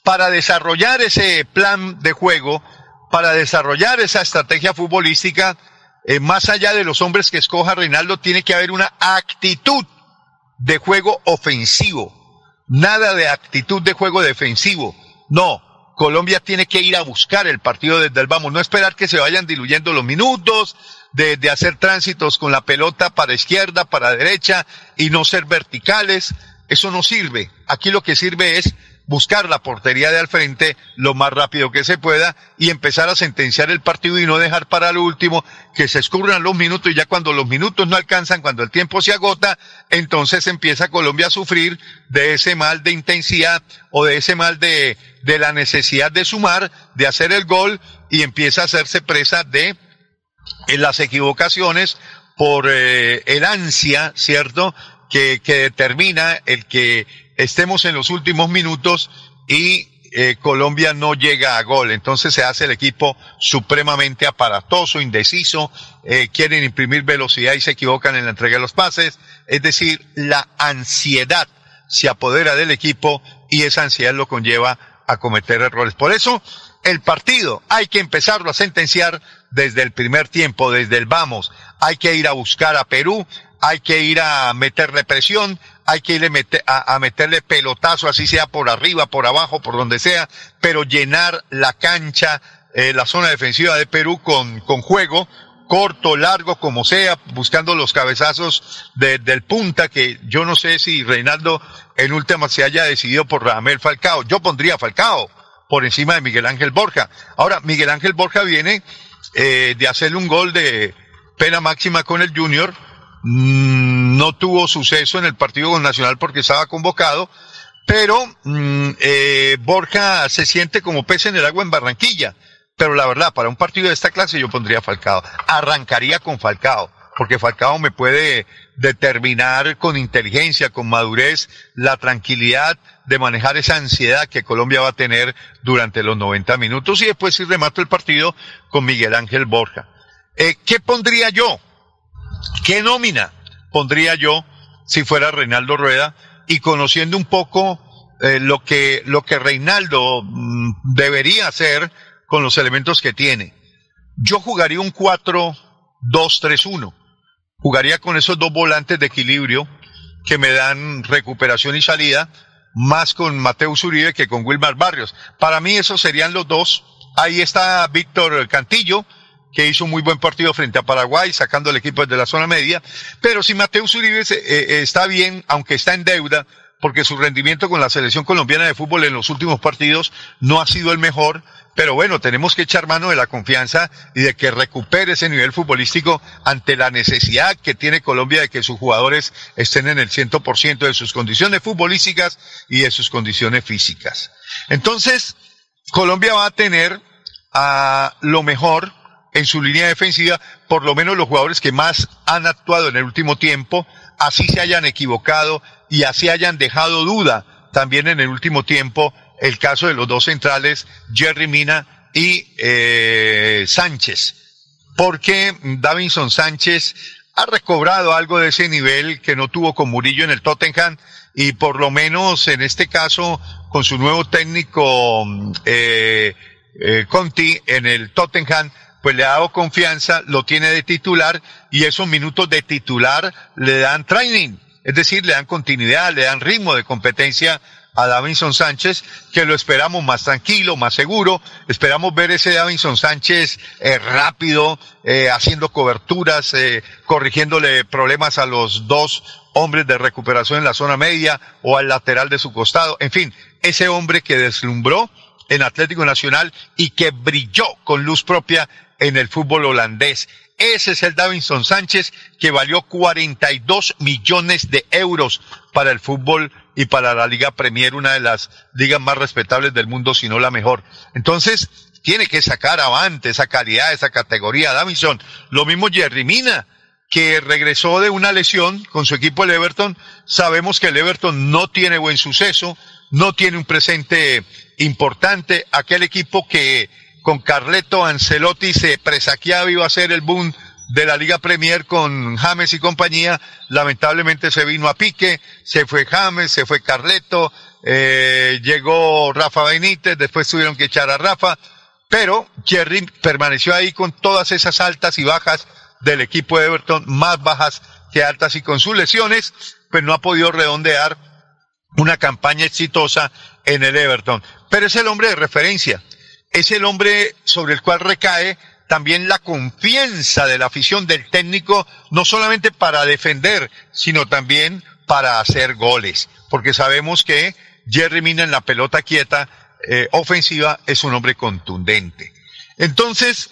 [0.03, 2.63] para desarrollar ese plan de juego,
[3.09, 5.57] para desarrollar esa estrategia futbolística,
[6.05, 9.85] eh, más allá de los hombres que escoja Reinaldo, tiene que haber una actitud
[10.59, 12.13] de juego ofensivo.
[12.67, 14.95] Nada de actitud de juego defensivo.
[15.29, 15.61] No,
[15.95, 19.19] Colombia tiene que ir a buscar el partido desde el vamos, no esperar que se
[19.19, 20.75] vayan diluyendo los minutos,
[21.13, 26.33] de, hacer tránsitos con la pelota para izquierda, para derecha y no ser verticales.
[26.67, 27.49] Eso no sirve.
[27.67, 28.75] Aquí lo que sirve es
[29.07, 33.15] buscar la portería de al frente lo más rápido que se pueda y empezar a
[33.15, 36.95] sentenciar el partido y no dejar para lo último que se escurran los minutos y
[36.95, 39.59] ya cuando los minutos no alcanzan, cuando el tiempo se agota,
[39.91, 41.79] entonces empieza Colombia a sufrir
[42.09, 46.71] de ese mal de intensidad o de ese mal de, de la necesidad de sumar,
[46.93, 49.75] de hacer el gol y empieza a hacerse presa de
[50.67, 51.97] en las equivocaciones
[52.37, 54.75] por eh, el ansia, ¿cierto?
[55.09, 57.07] Que, que determina el que
[57.37, 59.09] estemos en los últimos minutos
[59.47, 61.89] y eh, Colombia no llega a gol.
[61.89, 65.71] Entonces se hace el equipo supremamente aparatoso, indeciso,
[66.03, 69.17] eh, quieren imprimir velocidad y se equivocan en la entrega de los pases.
[69.47, 71.47] Es decir, la ansiedad
[71.89, 75.93] se apodera del equipo y esa ansiedad lo conlleva a cometer errores.
[75.93, 76.41] Por eso,
[76.83, 81.51] el partido hay que empezarlo a sentenciar desde el primer tiempo, desde el vamos.
[81.79, 83.25] Hay que ir a buscar a Perú,
[83.61, 86.31] hay que ir a meterle presión, hay que ir
[86.65, 90.29] a, meterle pelotazo, así sea por arriba, por abajo, por donde sea,
[90.61, 92.41] pero llenar la cancha,
[92.73, 95.27] eh, la zona defensiva de Perú con, con juego,
[95.67, 101.61] corto, largo, como sea, buscando los cabezazos del punta, que yo no sé si Reinaldo
[101.97, 104.23] en última se haya decidido por Ramel Falcao.
[104.23, 105.29] Yo pondría Falcao
[105.69, 107.09] por encima de Miguel Ángel Borja.
[107.37, 108.83] Ahora, Miguel Ángel Borja viene
[109.33, 110.93] eh, de hacerle un gol de
[111.37, 112.73] pena máxima con el Junior,
[113.23, 117.29] mm, no tuvo suceso en el partido con Nacional porque estaba convocado,
[117.85, 122.35] pero mm, eh, Borja se siente como pez en el agua en Barranquilla.
[122.77, 125.23] Pero la verdad, para un partido de esta clase yo pondría Falcao.
[125.47, 133.17] Arrancaría con Falcao, porque Falcao me puede determinar con inteligencia, con madurez, la tranquilidad de
[133.19, 137.45] manejar esa ansiedad que Colombia va a tener durante los 90 minutos y después si
[137.45, 138.35] remato el partido
[138.69, 139.87] con Miguel Ángel Borja.
[140.35, 141.59] Eh, ¿Qué pondría yo?
[142.65, 143.31] ¿Qué nómina
[143.71, 144.43] pondría yo
[144.85, 146.15] si fuera Reinaldo Rueda?
[146.47, 147.79] Y conociendo un poco
[148.21, 151.91] eh, lo que lo que Reinaldo mm, debería hacer
[152.27, 153.53] con los elementos que tiene.
[154.17, 156.93] Yo jugaría un 4-2-3-1.
[157.59, 159.67] Jugaría con esos dos volantes de equilibrio
[160.25, 162.29] que me dan recuperación y salida,
[162.73, 165.15] más con Mateus Uribe que con Wilmar Barrios.
[165.39, 166.83] Para mí esos serían los dos.
[167.15, 169.05] Ahí está Víctor Cantillo,
[169.53, 172.47] que hizo un muy buen partido frente a Paraguay, sacando el equipo desde la zona
[172.47, 172.83] media.
[173.21, 176.45] Pero si Mateus Uribe eh, eh, está bien, aunque está en deuda,
[176.81, 180.67] porque su rendimiento con la selección colombiana de fútbol en los últimos partidos no ha
[180.67, 181.43] sido el mejor,
[181.75, 185.51] pero bueno, tenemos que echar mano de la confianza y de que recupere ese nivel
[185.51, 190.77] futbolístico ante la necesidad que tiene Colombia de que sus jugadores estén en el 100%
[190.79, 194.31] de sus condiciones futbolísticas y de sus condiciones físicas.
[194.69, 195.35] Entonces,
[195.91, 197.01] Colombia va a tener
[197.53, 198.93] a lo mejor
[199.33, 203.03] en su línea defensiva, por lo menos los jugadores que más han actuado en el
[203.03, 203.85] último tiempo,
[204.17, 205.61] así se hayan equivocado
[205.95, 210.25] y así hayan dejado duda también en el último tiempo el caso de los dos
[210.25, 214.35] centrales, Jerry Mina y eh, Sánchez,
[214.97, 216.95] porque Davinson Sánchez
[217.33, 220.97] ha recobrado algo de ese nivel que no tuvo con Murillo en el Tottenham
[221.33, 225.25] y por lo menos en este caso con su nuevo técnico
[225.63, 226.35] eh,
[226.77, 228.69] eh, Conti en el Tottenham
[229.01, 233.79] pues le ha dado confianza, lo tiene de titular y esos minutos de titular le
[233.79, 237.59] dan training, es decir, le dan continuidad, le dan ritmo de competencia
[237.95, 241.41] a Davinson Sánchez, que lo esperamos más tranquilo, más seguro.
[241.67, 248.87] Esperamos ver ese Davinson Sánchez eh, rápido, eh, haciendo coberturas, eh, corrigiéndole problemas a los
[248.87, 252.95] dos hombres de recuperación en la zona media o al lateral de su costado.
[252.99, 255.09] En fin, ese hombre que deslumbró
[255.49, 258.69] en Atlético Nacional y que brilló con luz propia
[258.99, 260.27] en el fútbol holandés.
[260.57, 265.41] Ese es el Davinson Sánchez que valió 42 millones de euros
[265.73, 269.87] para el fútbol y para la Liga Premier, una de las ligas más respetables del
[269.87, 270.83] mundo, si no la mejor.
[271.13, 271.69] Entonces,
[272.03, 275.21] tiene que sacar avante esa calidad, esa categoría, Davinson.
[275.49, 276.67] Lo mismo Jerry Mina,
[277.09, 279.97] que regresó de una lesión con su equipo el Everton.
[280.25, 282.77] Sabemos que el Everton no tiene buen suceso,
[283.11, 284.43] no tiene un presente
[284.77, 285.65] importante.
[285.71, 286.89] Aquel equipo que
[287.25, 290.53] con Carleto Ancelotti se presaqueaba iba a ser el boom
[290.89, 296.05] de la Liga Premier con James y compañía, lamentablemente se vino a pique, se fue
[296.05, 297.51] James, se fue Carleto,
[297.83, 301.57] eh, llegó Rafa Benítez, después tuvieron que echar a Rafa,
[302.09, 305.67] pero Jerry permaneció ahí con todas esas altas y bajas
[306.01, 307.81] del equipo de Everton, más bajas
[308.13, 309.51] que altas y con sus lesiones,
[309.89, 311.17] pues no ha podido redondear
[311.97, 313.31] una campaña exitosa
[313.65, 314.43] en el Everton.
[314.69, 316.03] Pero es el hombre de referencia,
[316.55, 321.85] es el hombre sobre el cual recae también la confianza de la afición del técnico,
[322.11, 327.55] no solamente para defender, sino también para hacer goles, porque sabemos que
[327.89, 329.49] Jerry Mina en la pelota quieta
[329.85, 332.31] eh, ofensiva es un hombre contundente.
[332.77, 333.49] Entonces,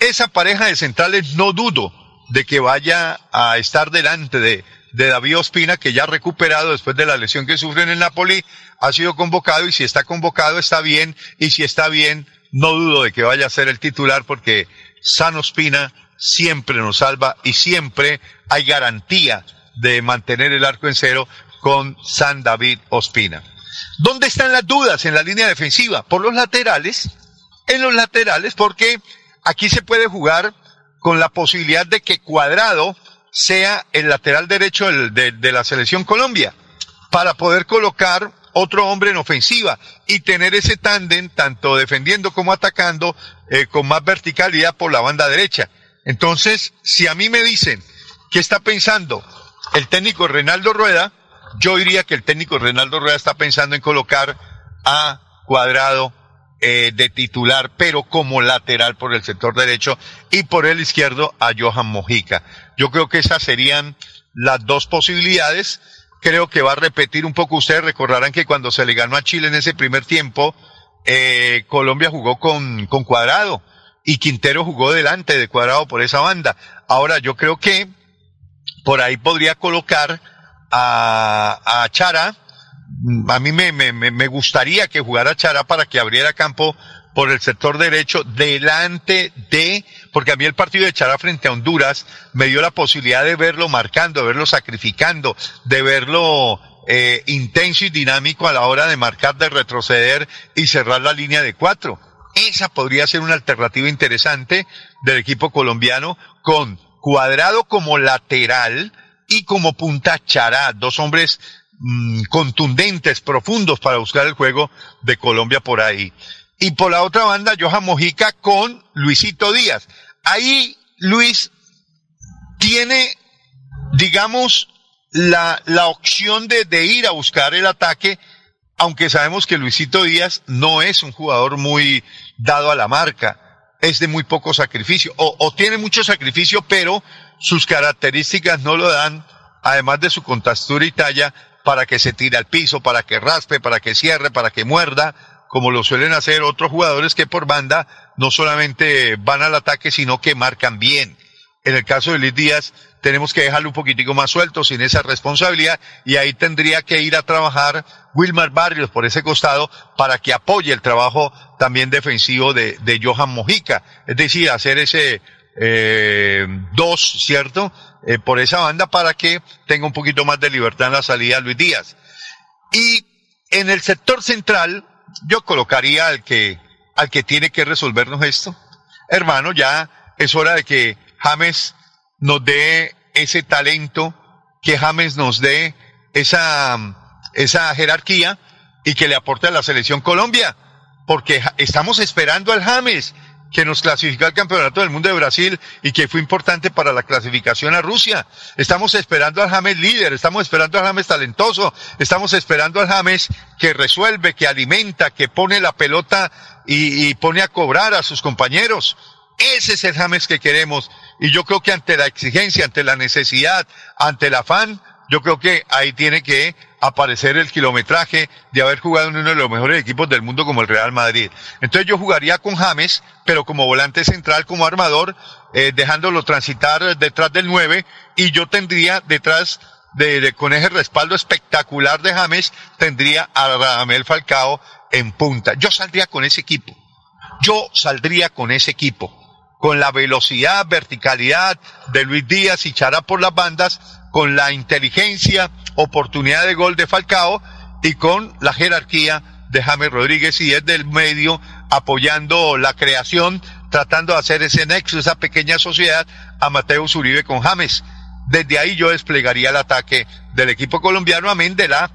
[0.00, 1.92] esa pareja de centrales no dudo
[2.30, 6.96] de que vaya a estar delante de, de David Ospina, que ya ha recuperado después
[6.96, 8.42] de la lesión que sufre en el Napoli,
[8.80, 13.02] ha sido convocado y si está convocado está bien y si está bien, no dudo
[13.02, 14.66] de que vaya a ser el titular porque
[15.02, 21.28] San Ospina siempre nos salva y siempre hay garantía de mantener el arco en cero
[21.60, 23.42] con San David Ospina.
[23.98, 26.02] ¿Dónde están las dudas en la línea defensiva?
[26.02, 27.10] Por los laterales,
[27.66, 29.00] en los laterales, porque
[29.44, 30.54] aquí se puede jugar
[31.00, 32.96] con la posibilidad de que Cuadrado
[33.30, 36.54] sea el lateral derecho de, de la selección Colombia,
[37.10, 43.14] para poder colocar otro hombre en ofensiva y tener ese tándem, tanto defendiendo como atacando,
[43.50, 45.68] eh, con más verticalidad por la banda derecha.
[46.06, 47.82] Entonces, si a mí me dicen
[48.30, 49.22] qué está pensando
[49.74, 51.12] el técnico Reinaldo Rueda,
[51.58, 54.38] yo diría que el técnico Reinaldo Rueda está pensando en colocar
[54.86, 56.14] a Cuadrado
[56.62, 59.98] eh, de titular, pero como lateral por el sector derecho
[60.30, 62.42] y por el izquierdo a Johan Mojica.
[62.78, 63.96] Yo creo que esas serían
[64.32, 65.80] las dos posibilidades.
[66.26, 67.54] Creo que va a repetir un poco.
[67.54, 70.56] Ustedes recordarán que cuando se le ganó a Chile en ese primer tiempo,
[71.04, 73.62] eh, Colombia jugó con, con Cuadrado
[74.04, 76.56] y Quintero jugó delante de Cuadrado por esa banda.
[76.88, 77.86] Ahora yo creo que
[78.84, 80.20] por ahí podría colocar
[80.72, 82.34] a, a Chara.
[83.28, 86.74] A mí me, me me gustaría que jugara Chara para que abriera campo
[87.16, 91.52] por el sector derecho delante de, porque a mí el partido de Chara frente a
[91.52, 97.86] Honduras me dio la posibilidad de verlo marcando, de verlo sacrificando, de verlo eh, intenso
[97.86, 101.98] y dinámico a la hora de marcar, de retroceder y cerrar la línea de cuatro.
[102.34, 104.66] Esa podría ser una alternativa interesante
[105.02, 108.92] del equipo colombiano con Cuadrado como lateral
[109.26, 111.40] y como punta Chará, dos hombres
[111.78, 116.12] mm, contundentes, profundos para buscar el juego de Colombia por ahí.
[116.58, 119.88] Y por la otra banda, Johan Mojica con Luisito Díaz.
[120.24, 121.50] Ahí Luis
[122.58, 123.14] tiene,
[123.92, 124.68] digamos,
[125.10, 128.18] la, la opción de, de ir a buscar el ataque,
[128.78, 132.02] aunque sabemos que Luisito Díaz no es un jugador muy
[132.38, 133.40] dado a la marca,
[133.80, 137.02] es de muy poco sacrificio, o, o tiene mucho sacrificio, pero
[137.38, 139.26] sus características no lo dan,
[139.62, 143.60] además de su contextura y talla, para que se tire al piso, para que raspe,
[143.60, 145.14] para que cierre, para que muerda,
[145.56, 147.88] como lo suelen hacer otros jugadores que por banda
[148.18, 151.16] no solamente van al ataque, sino que marcan bien.
[151.64, 155.00] En el caso de Luis Díaz, tenemos que dejarlo un poquitico más suelto, sin esa
[155.00, 160.34] responsabilidad, y ahí tendría que ir a trabajar Wilmar Barrios por ese costado para que
[160.34, 163.82] apoye el trabajo también defensivo de, de Johan Mojica.
[164.06, 165.22] Es decir, hacer ese
[165.58, 167.72] eh, dos, ¿cierto?
[168.06, 171.40] Eh, por esa banda para que tenga un poquito más de libertad en la salida
[171.40, 171.96] Luis Díaz.
[172.72, 173.06] Y
[173.48, 174.84] en el sector central,
[175.26, 176.58] yo colocaría al que,
[176.94, 178.56] al que tiene que resolvernos esto.
[179.08, 181.74] Hermano, ya es hora de que James
[182.18, 184.14] nos dé ese talento,
[184.62, 185.74] que James nos dé
[186.12, 186.76] esa,
[187.34, 188.38] esa jerarquía
[188.84, 190.56] y que le aporte a la selección Colombia.
[191.06, 193.14] Porque estamos esperando al James,
[193.56, 197.04] que nos clasificó al Campeonato del Mundo de Brasil y que fue importante para la
[197.04, 198.26] clasificación a Rusia.
[198.58, 203.72] Estamos esperando al James líder, estamos esperando al James talentoso, estamos esperando al James que
[203.72, 206.30] resuelve, que alimenta, que pone la pelota
[206.66, 208.98] y, y pone a cobrar a sus compañeros.
[209.38, 210.90] Ese es el James que queremos.
[211.18, 213.66] Y yo creo que ante la exigencia, ante la necesidad,
[213.96, 219.08] ante el afán, yo creo que ahí tiene que aparecer el kilometraje de haber jugado
[219.08, 221.30] en uno de los mejores equipos del mundo como el Real Madrid.
[221.60, 225.16] Entonces yo jugaría con James, pero como volante central, como armador,
[225.54, 227.84] eh, dejándolo transitar detrás del 9
[228.16, 229.60] y yo tendría detrás
[229.94, 234.60] de, con ese respaldo espectacular de James, tendría a Radamel Falcao
[234.92, 235.54] en punta.
[235.54, 236.76] Yo saldría con ese equipo.
[237.40, 239.26] Yo saldría con ese equipo
[239.58, 241.58] con la velocidad, verticalidad
[241.88, 243.80] de Luis Díaz y Chará por las bandas,
[244.16, 247.42] con la inteligencia, oportunidad de gol de Falcao
[247.82, 254.14] y con la jerarquía de James Rodríguez y desde el medio apoyando la creación, tratando
[254.14, 256.06] de hacer ese nexo, esa pequeña sociedad
[256.40, 257.84] a Mateo Uribe con James.
[258.28, 261.90] Desde ahí yo desplegaría el ataque del equipo colombiano, amén de la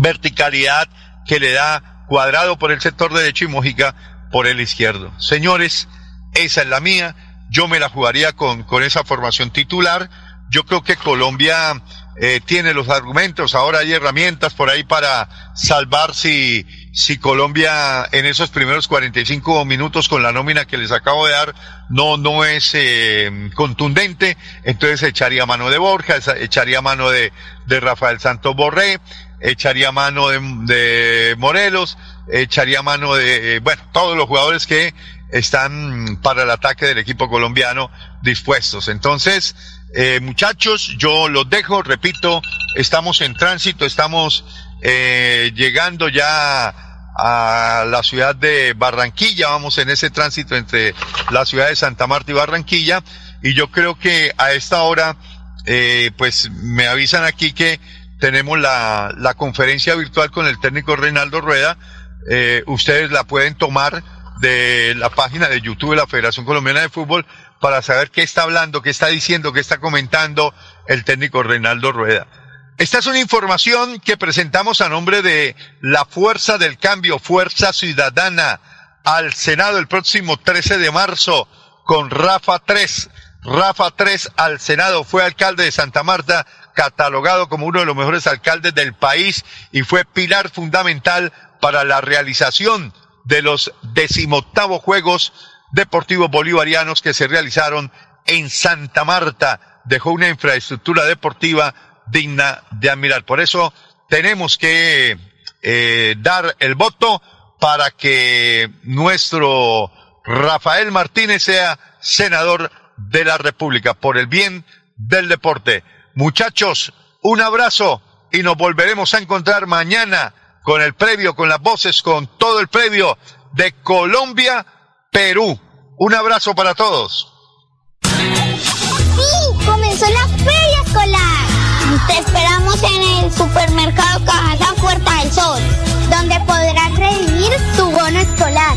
[0.00, 0.88] verticalidad
[1.26, 3.94] que le da cuadrado por el sector derecho y Mojica
[4.32, 5.12] por el izquierdo.
[5.20, 5.86] Señores,
[6.34, 7.14] esa es la mía.
[7.50, 10.10] Yo me la jugaría con, con esa formación titular.
[10.50, 11.82] Yo creo que Colombia
[12.18, 13.54] eh, tiene los argumentos.
[13.54, 20.08] Ahora hay herramientas por ahí para salvar si, si Colombia en esos primeros 45 minutos
[20.08, 21.54] con la nómina que les acabo de dar
[21.90, 27.32] no no es eh, contundente, entonces echaría mano de Borja, echaría mano de,
[27.66, 28.98] de Rafael Santos Borré,
[29.40, 31.98] echaría mano de, de Morelos,
[32.32, 34.94] echaría mano de, eh, bueno, todos los jugadores que
[35.30, 37.90] están para el ataque del equipo colombiano
[38.22, 38.88] dispuestos.
[38.88, 39.54] Entonces,
[39.94, 42.42] eh, muchachos, yo los dejo, repito,
[42.74, 44.44] estamos en tránsito, estamos
[44.82, 46.74] eh, llegando ya
[47.18, 50.94] a la ciudad de Barranquilla, vamos en ese tránsito entre
[51.30, 53.02] la ciudad de Santa Marta y Barranquilla,
[53.42, 55.16] y yo creo que a esta hora,
[55.64, 57.80] eh, pues me avisan aquí que
[58.20, 61.78] tenemos la, la conferencia virtual con el técnico Reinaldo Rueda,
[62.28, 64.02] eh, ustedes la pueden tomar
[64.38, 67.26] de la página de YouTube de la Federación Colombiana de Fútbol
[67.60, 70.54] para saber qué está hablando, qué está diciendo, qué está comentando
[70.86, 72.26] el técnico Reinaldo Rueda.
[72.78, 78.60] Esta es una información que presentamos a nombre de la Fuerza del Cambio, Fuerza Ciudadana,
[79.02, 81.48] al Senado el próximo 13 de marzo
[81.84, 83.08] con Rafa 3.
[83.44, 88.26] Rafa 3 al Senado, fue alcalde de Santa Marta, catalogado como uno de los mejores
[88.26, 92.92] alcaldes del país y fue pilar fundamental para la realización
[93.26, 95.32] de los decimoctavos Juegos
[95.72, 97.92] Deportivos Bolivarianos que se realizaron
[98.24, 99.82] en Santa Marta.
[99.84, 101.74] Dejó una infraestructura deportiva
[102.06, 103.24] digna de admirar.
[103.24, 103.74] Por eso
[104.08, 105.18] tenemos que
[105.62, 107.20] eh, dar el voto
[107.58, 109.90] para que nuestro
[110.24, 114.64] Rafael Martínez sea senador de la República por el bien
[114.96, 115.82] del deporte.
[116.14, 118.00] Muchachos, un abrazo
[118.32, 120.32] y nos volveremos a encontrar mañana
[120.66, 123.16] con el previo, con las voces, con todo el previo
[123.52, 124.66] de Colombia,
[125.12, 125.56] Perú.
[125.96, 127.32] Un abrazo para todos.
[128.02, 131.46] Sí, comenzó la feria escolar.
[132.08, 135.62] Te esperamos en el supermercado Cajasa Puerta del Sol,
[136.10, 138.76] donde podrás redimir tu bono escolar.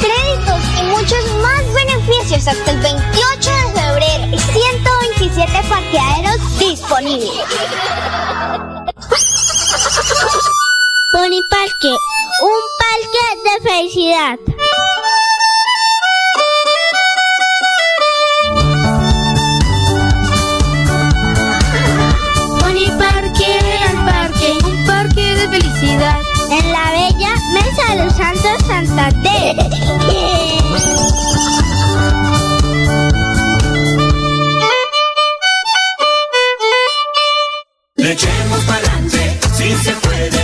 [0.00, 7.44] Créditos y muchos más beneficios hasta el 28 de febrero y 127 parqueaderos disponibles.
[11.14, 11.92] Pony Parque,
[12.42, 14.36] un parque de felicidad.
[22.58, 26.20] Pony Parque, al parque, un parque de felicidad.
[26.50, 29.54] En la bella Mesa de los Santos Santander.
[37.94, 40.43] Le echemos pa'lante, si se puede,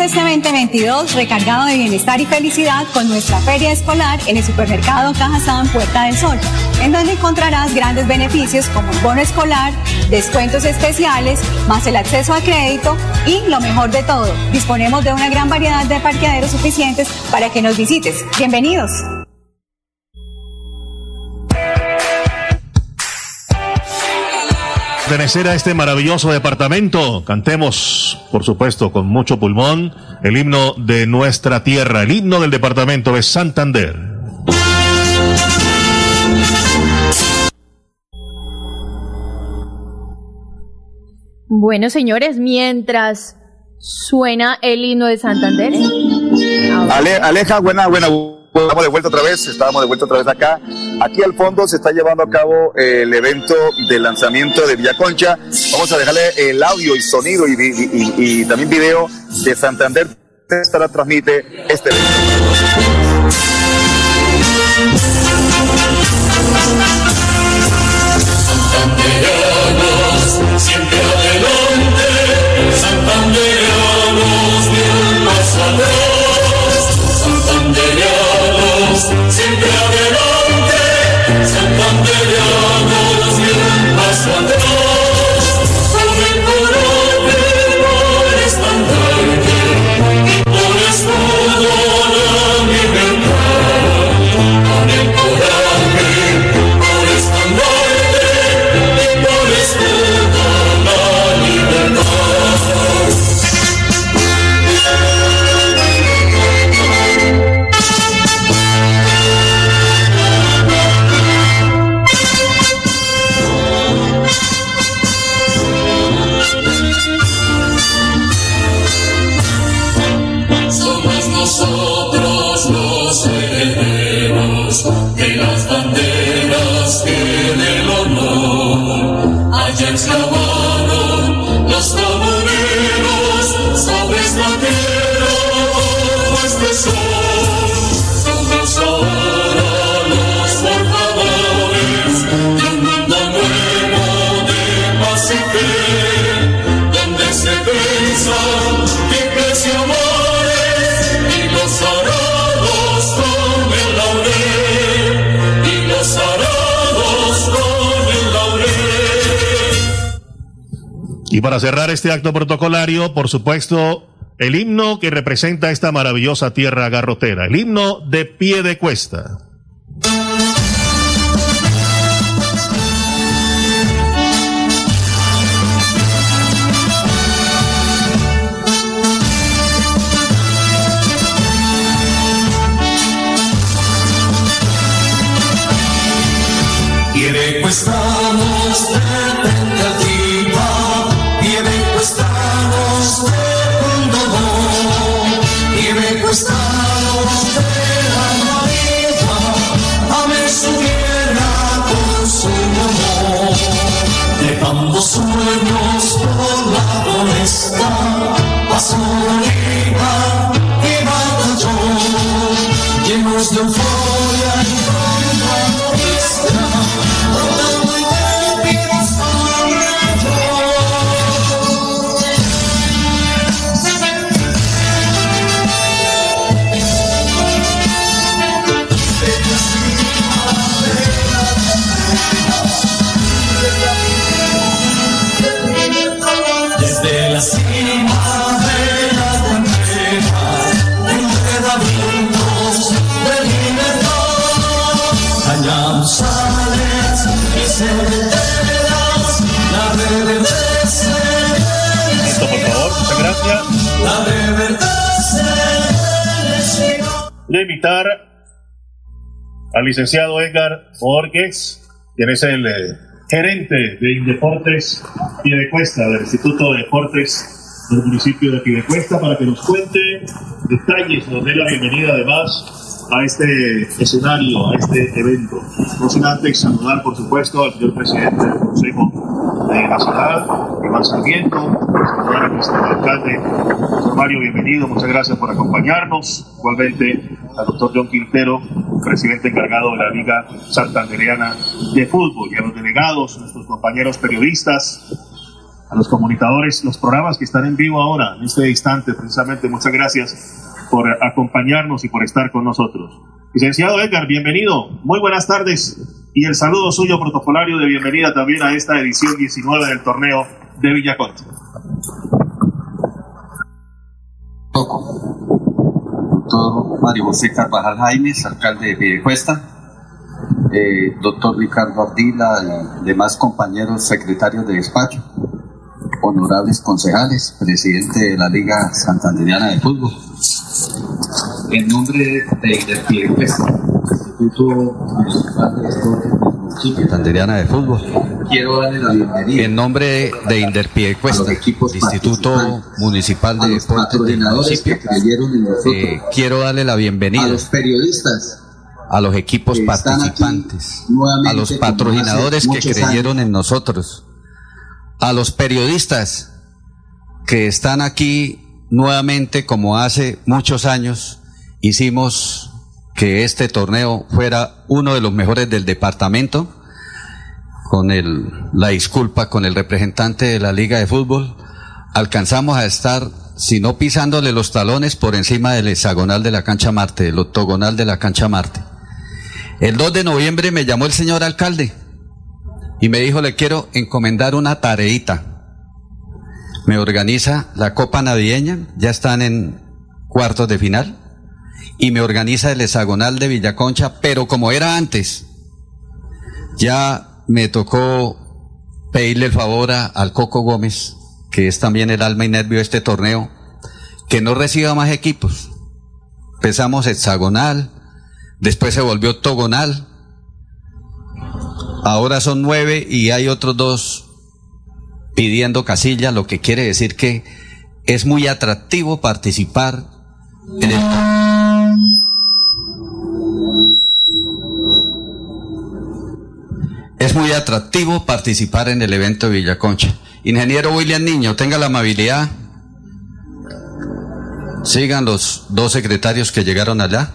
[0.00, 5.66] Este 2022 recargado de bienestar y felicidad con nuestra feria escolar en el supermercado Cajazán
[5.70, 6.38] Puerta del Sol,
[6.80, 9.72] en donde encontrarás grandes beneficios como un bono escolar,
[10.08, 12.96] descuentos especiales, más el acceso a crédito
[13.26, 17.60] y lo mejor de todo, disponemos de una gran variedad de parqueaderos suficientes para que
[17.60, 18.24] nos visites.
[18.38, 19.17] Bienvenidos.
[25.08, 27.24] Pertenecer a este maravilloso departamento.
[27.24, 33.14] Cantemos, por supuesto, con mucho pulmón, el himno de nuestra tierra, el himno del departamento
[33.14, 33.96] de Santander.
[41.48, 43.38] Bueno, señores, mientras
[43.78, 45.72] suena el himno de Santander.
[46.90, 48.08] Ale, Aleja, buena, buena.
[48.62, 50.60] Estamos de vuelta otra vez, estábamos de vuelta otra vez acá.
[51.00, 53.54] Aquí al fondo se está llevando a cabo el evento
[53.88, 55.38] de lanzamiento de Villaconcha.
[55.72, 59.08] Vamos a dejarle el audio y sonido y también video
[59.44, 60.08] de Santander.
[60.50, 62.08] Estará transmite este evento.
[161.38, 164.08] Y para cerrar este acto protocolario, por supuesto,
[164.38, 169.38] el himno que representa esta maravillosa tierra garrotera, el himno de pie de cuesta.
[259.88, 262.70] Licenciado Edgar Borges, quien es el eh,
[263.30, 265.02] gerente de Indeportes
[265.42, 269.98] Piedecuesta, del Instituto de Deportes del municipio de Piedecuesta, para que nos cuente
[270.68, 275.62] detalles, nos dé la bienvenida además a este escenario, a este evento.
[275.98, 280.46] No sin antes saludar, por supuesto, al señor presidente del Consejo de la Ciudad,
[280.84, 283.40] Iván Sarmiento, saludar a nuestro alcalde,
[284.14, 286.46] Mario, bienvenido, muchas gracias por acompañarnos.
[286.58, 288.60] Igualmente al doctor John Quintero,
[289.04, 291.56] presidente encargado de la Liga Santandereana
[291.94, 297.44] de Fútbol, y a los delegados, nuestros compañeros periodistas, a los comunicadores, los programas que
[297.44, 299.68] están en vivo ahora, en este instante, precisamente.
[299.68, 303.20] Muchas gracias por acompañarnos y por estar con nosotros.
[303.54, 304.90] Licenciado Edgar, bienvenido.
[305.02, 309.86] Muy buenas tardes y el saludo suyo protocolario de bienvenida también a esta edición 19
[309.86, 310.46] del torneo
[310.80, 311.42] de Villaconte.
[316.30, 319.60] Doctor Mario José Carvajal Jaimes, alcalde de Piedecuesta,
[320.72, 325.22] eh, doctor Ricardo Ardila y demás compañeros secretarios de despacho,
[326.22, 330.12] honorables concejales, presidente de la Liga Santanderiana de Fútbol.
[331.70, 332.18] En nombre
[332.62, 333.64] de Piedecuesta,
[334.10, 336.47] Instituto Municipal de Deportes
[336.82, 338.00] Santanderiana de Fútbol,
[338.48, 339.62] quiero darle la bienvenida.
[339.62, 344.98] En nombre de Inderpiedecuesta, Instituto Municipal de Deportes del municipio,
[345.92, 348.62] eh, quiero darle la bienvenida a los periodistas
[349.10, 351.06] a los equipos participantes,
[351.46, 354.24] a los patrocinadores que creyeron en nosotros,
[355.18, 356.52] a los periodistas
[357.46, 358.60] que están aquí
[358.90, 361.38] nuevamente como hace muchos años
[361.80, 362.70] hicimos
[363.18, 366.72] que este torneo fuera uno de los mejores del departamento,
[367.90, 371.56] con el, la disculpa con el representante de la Liga de Fútbol,
[372.14, 376.92] alcanzamos a estar, si no pisándole los talones, por encima del hexagonal de la cancha
[376.92, 378.84] Marte, del octogonal de la cancha Marte.
[379.80, 381.92] El 2 de noviembre me llamó el señor alcalde
[383.00, 385.64] y me dijo, le quiero encomendar una tareita.
[386.86, 389.80] Me organiza la Copa Navideña, ya están en
[390.28, 391.27] cuartos de final,
[391.98, 395.46] y me organiza el hexagonal de Villaconcha, pero como era antes,
[396.76, 398.36] ya me tocó
[399.12, 401.16] pedirle el favor a, al Coco Gómez,
[401.50, 403.50] que es también el alma y nervio de este torneo,
[404.28, 405.70] que no reciba más equipos.
[406.54, 407.90] Empezamos hexagonal,
[408.60, 410.06] después se volvió octogonal,
[412.04, 414.30] ahora son nueve y hay otros dos
[415.34, 417.44] pidiendo casilla, lo que quiere decir que
[418.04, 420.17] es muy atractivo participar
[420.80, 421.08] en
[427.18, 430.14] Es muy atractivo participar en el evento de Villaconcha.
[430.44, 432.48] Ingeniero William Niño, tenga la amabilidad.
[434.84, 437.34] Sigan los dos secretarios que llegaron allá.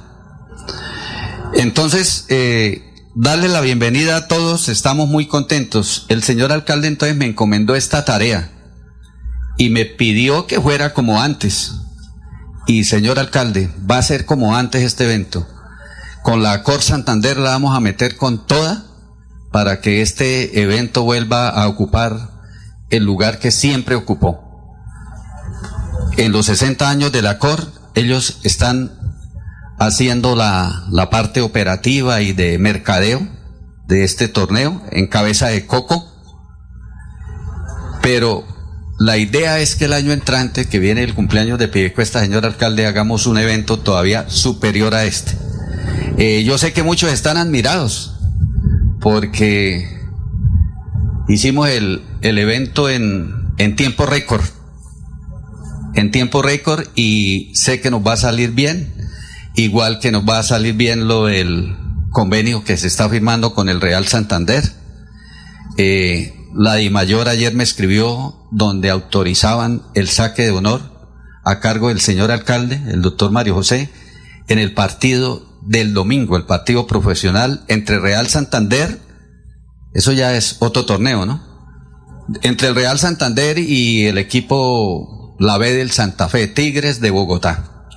[1.54, 2.82] Entonces, eh,
[3.14, 6.06] darle la bienvenida a todos, estamos muy contentos.
[6.08, 8.52] El señor alcalde entonces me encomendó esta tarea
[9.58, 11.74] y me pidió que fuera como antes.
[12.66, 15.48] Y señor alcalde, va a ser como antes este evento.
[16.22, 18.86] Con la Cor Santander la vamos a meter con toda
[19.52, 22.32] para que este evento vuelva a ocupar
[22.90, 24.40] el lugar que siempre ocupó.
[26.18, 28.92] En los 60 años de la COR, ellos están
[29.80, 33.28] haciendo la, la parte operativa y de mercadeo
[33.88, 36.12] de este torneo en cabeza de Coco.
[38.02, 38.46] Pero
[39.04, 42.86] la idea es que el año entrante, que viene el cumpleaños de Piedecuesta, señor alcalde,
[42.86, 45.34] hagamos un evento todavía superior a este.
[46.18, 48.16] Eh, yo sé que muchos están admirados
[49.02, 49.86] porque
[51.28, 54.46] hicimos el, el evento en, en tiempo récord.
[55.96, 58.94] En tiempo récord y sé que nos va a salir bien,
[59.56, 61.76] igual que nos va a salir bien lo del
[62.10, 64.64] convenio que se está firmando con el Real Santander.
[65.78, 70.82] Eh, la Di Mayor ayer me escribió donde autorizaban el saque de honor
[71.44, 73.90] a cargo del señor alcalde, el doctor Mario José,
[74.48, 79.00] en el partido del domingo, el partido profesional entre Real Santander,
[79.94, 81.42] eso ya es otro torneo, ¿no?
[82.42, 87.88] Entre el Real Santander y el equipo La B del Santa Fe, Tigres de Bogotá.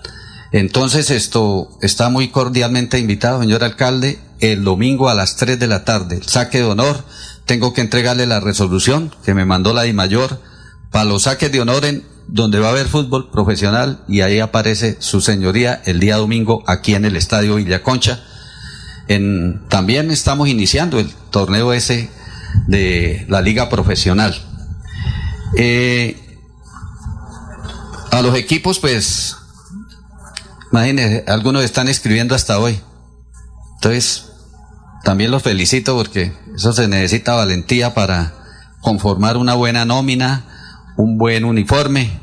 [0.53, 5.85] Entonces esto está muy cordialmente invitado, señor alcalde, el domingo a las 3 de la
[5.85, 7.05] tarde, el saque de honor.
[7.47, 10.41] Tengo que entregarle la resolución que me mandó la Di Mayor
[10.91, 14.97] para los saques de honor en donde va a haber fútbol profesional y ahí aparece
[14.99, 18.21] su señoría el día domingo aquí en el Estadio Villaconcha.
[19.09, 22.11] En, también estamos iniciando el torneo ese
[22.67, 24.35] de la liga profesional.
[25.57, 26.17] Eh,
[28.11, 29.37] A los equipos, pues,
[30.73, 32.81] imagínense, algunos están escribiendo hasta hoy.
[33.75, 34.33] Entonces,
[35.07, 38.33] también los felicito porque eso se necesita valentía para
[38.81, 40.43] conformar una buena nómina,
[40.97, 42.19] un buen uniforme,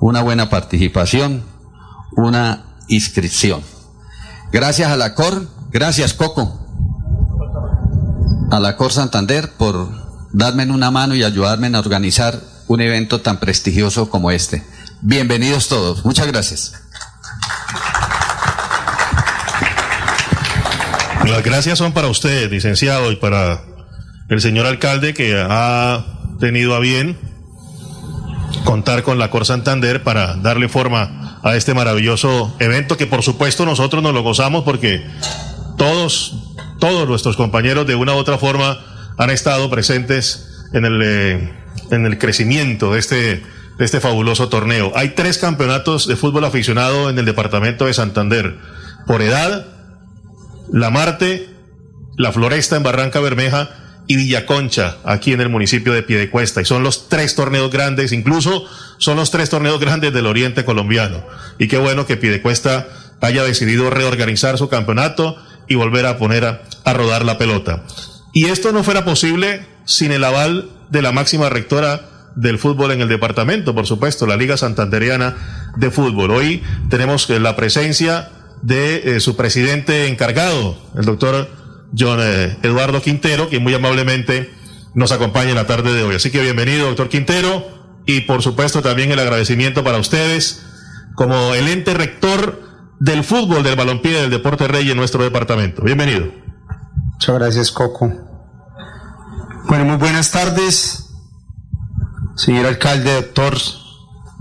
[0.00, 1.42] una buena participación,
[2.16, 3.60] una inscripción.
[4.50, 6.58] Gracias a la COR, gracias Coco,
[8.50, 9.90] a la COR Santander por
[10.32, 14.64] darme una mano y ayudarme a organizar un evento tan prestigioso como este.
[15.02, 16.02] Bienvenidos todos.
[16.06, 16.72] Muchas gracias.
[21.26, 23.62] Las gracias son para usted, licenciado, y para
[24.28, 26.04] el señor alcalde que ha
[26.40, 27.16] tenido a bien
[28.64, 33.64] contar con la Cor Santander para darle forma a este maravilloso evento que por supuesto
[33.64, 35.04] nosotros nos lo gozamos porque
[35.76, 36.34] todos,
[36.78, 38.78] todos nuestros compañeros de una u otra forma
[39.16, 41.52] han estado presentes en el, eh,
[41.90, 43.16] en el crecimiento de este,
[43.78, 44.92] de este fabuloso torneo.
[44.94, 48.56] Hay tres campeonatos de fútbol aficionado en el departamento de Santander.
[49.06, 49.66] Por edad,
[50.72, 51.50] La Marte,
[52.16, 53.68] La Floresta en Barranca Bermeja
[54.06, 56.62] y Villaconcha, aquí en el municipio de Piedecuesta.
[56.62, 58.64] Y son los tres torneos grandes, incluso
[58.98, 61.24] son los tres torneos grandes del oriente colombiano.
[61.58, 62.88] Y qué bueno que Piedecuesta
[63.20, 65.36] haya decidido reorganizar su campeonato
[65.68, 67.84] y volver a poner a, a rodar la pelota.
[68.32, 73.02] Y esto no fuera posible sin el aval de la máxima rectora del fútbol en
[73.02, 75.36] el departamento, por supuesto, la Liga Santanderiana
[75.76, 76.30] de Fútbol.
[76.30, 78.30] Hoy tenemos la presencia
[78.62, 81.48] de eh, su presidente encargado, el doctor
[81.96, 84.52] John eh, Eduardo Quintero, quien muy amablemente
[84.94, 86.14] nos acompaña en la tarde de hoy.
[86.14, 87.66] Así que bienvenido, doctor Quintero,
[88.06, 90.64] y por supuesto también el agradecimiento para ustedes
[91.14, 92.62] como el ente rector
[93.00, 95.82] del fútbol, del balompié, del deporte rey en nuestro departamento.
[95.82, 96.32] Bienvenido.
[97.14, 98.12] Muchas gracias, Coco.
[99.68, 101.10] Bueno, muy buenas tardes,
[102.36, 103.54] señor alcalde, doctor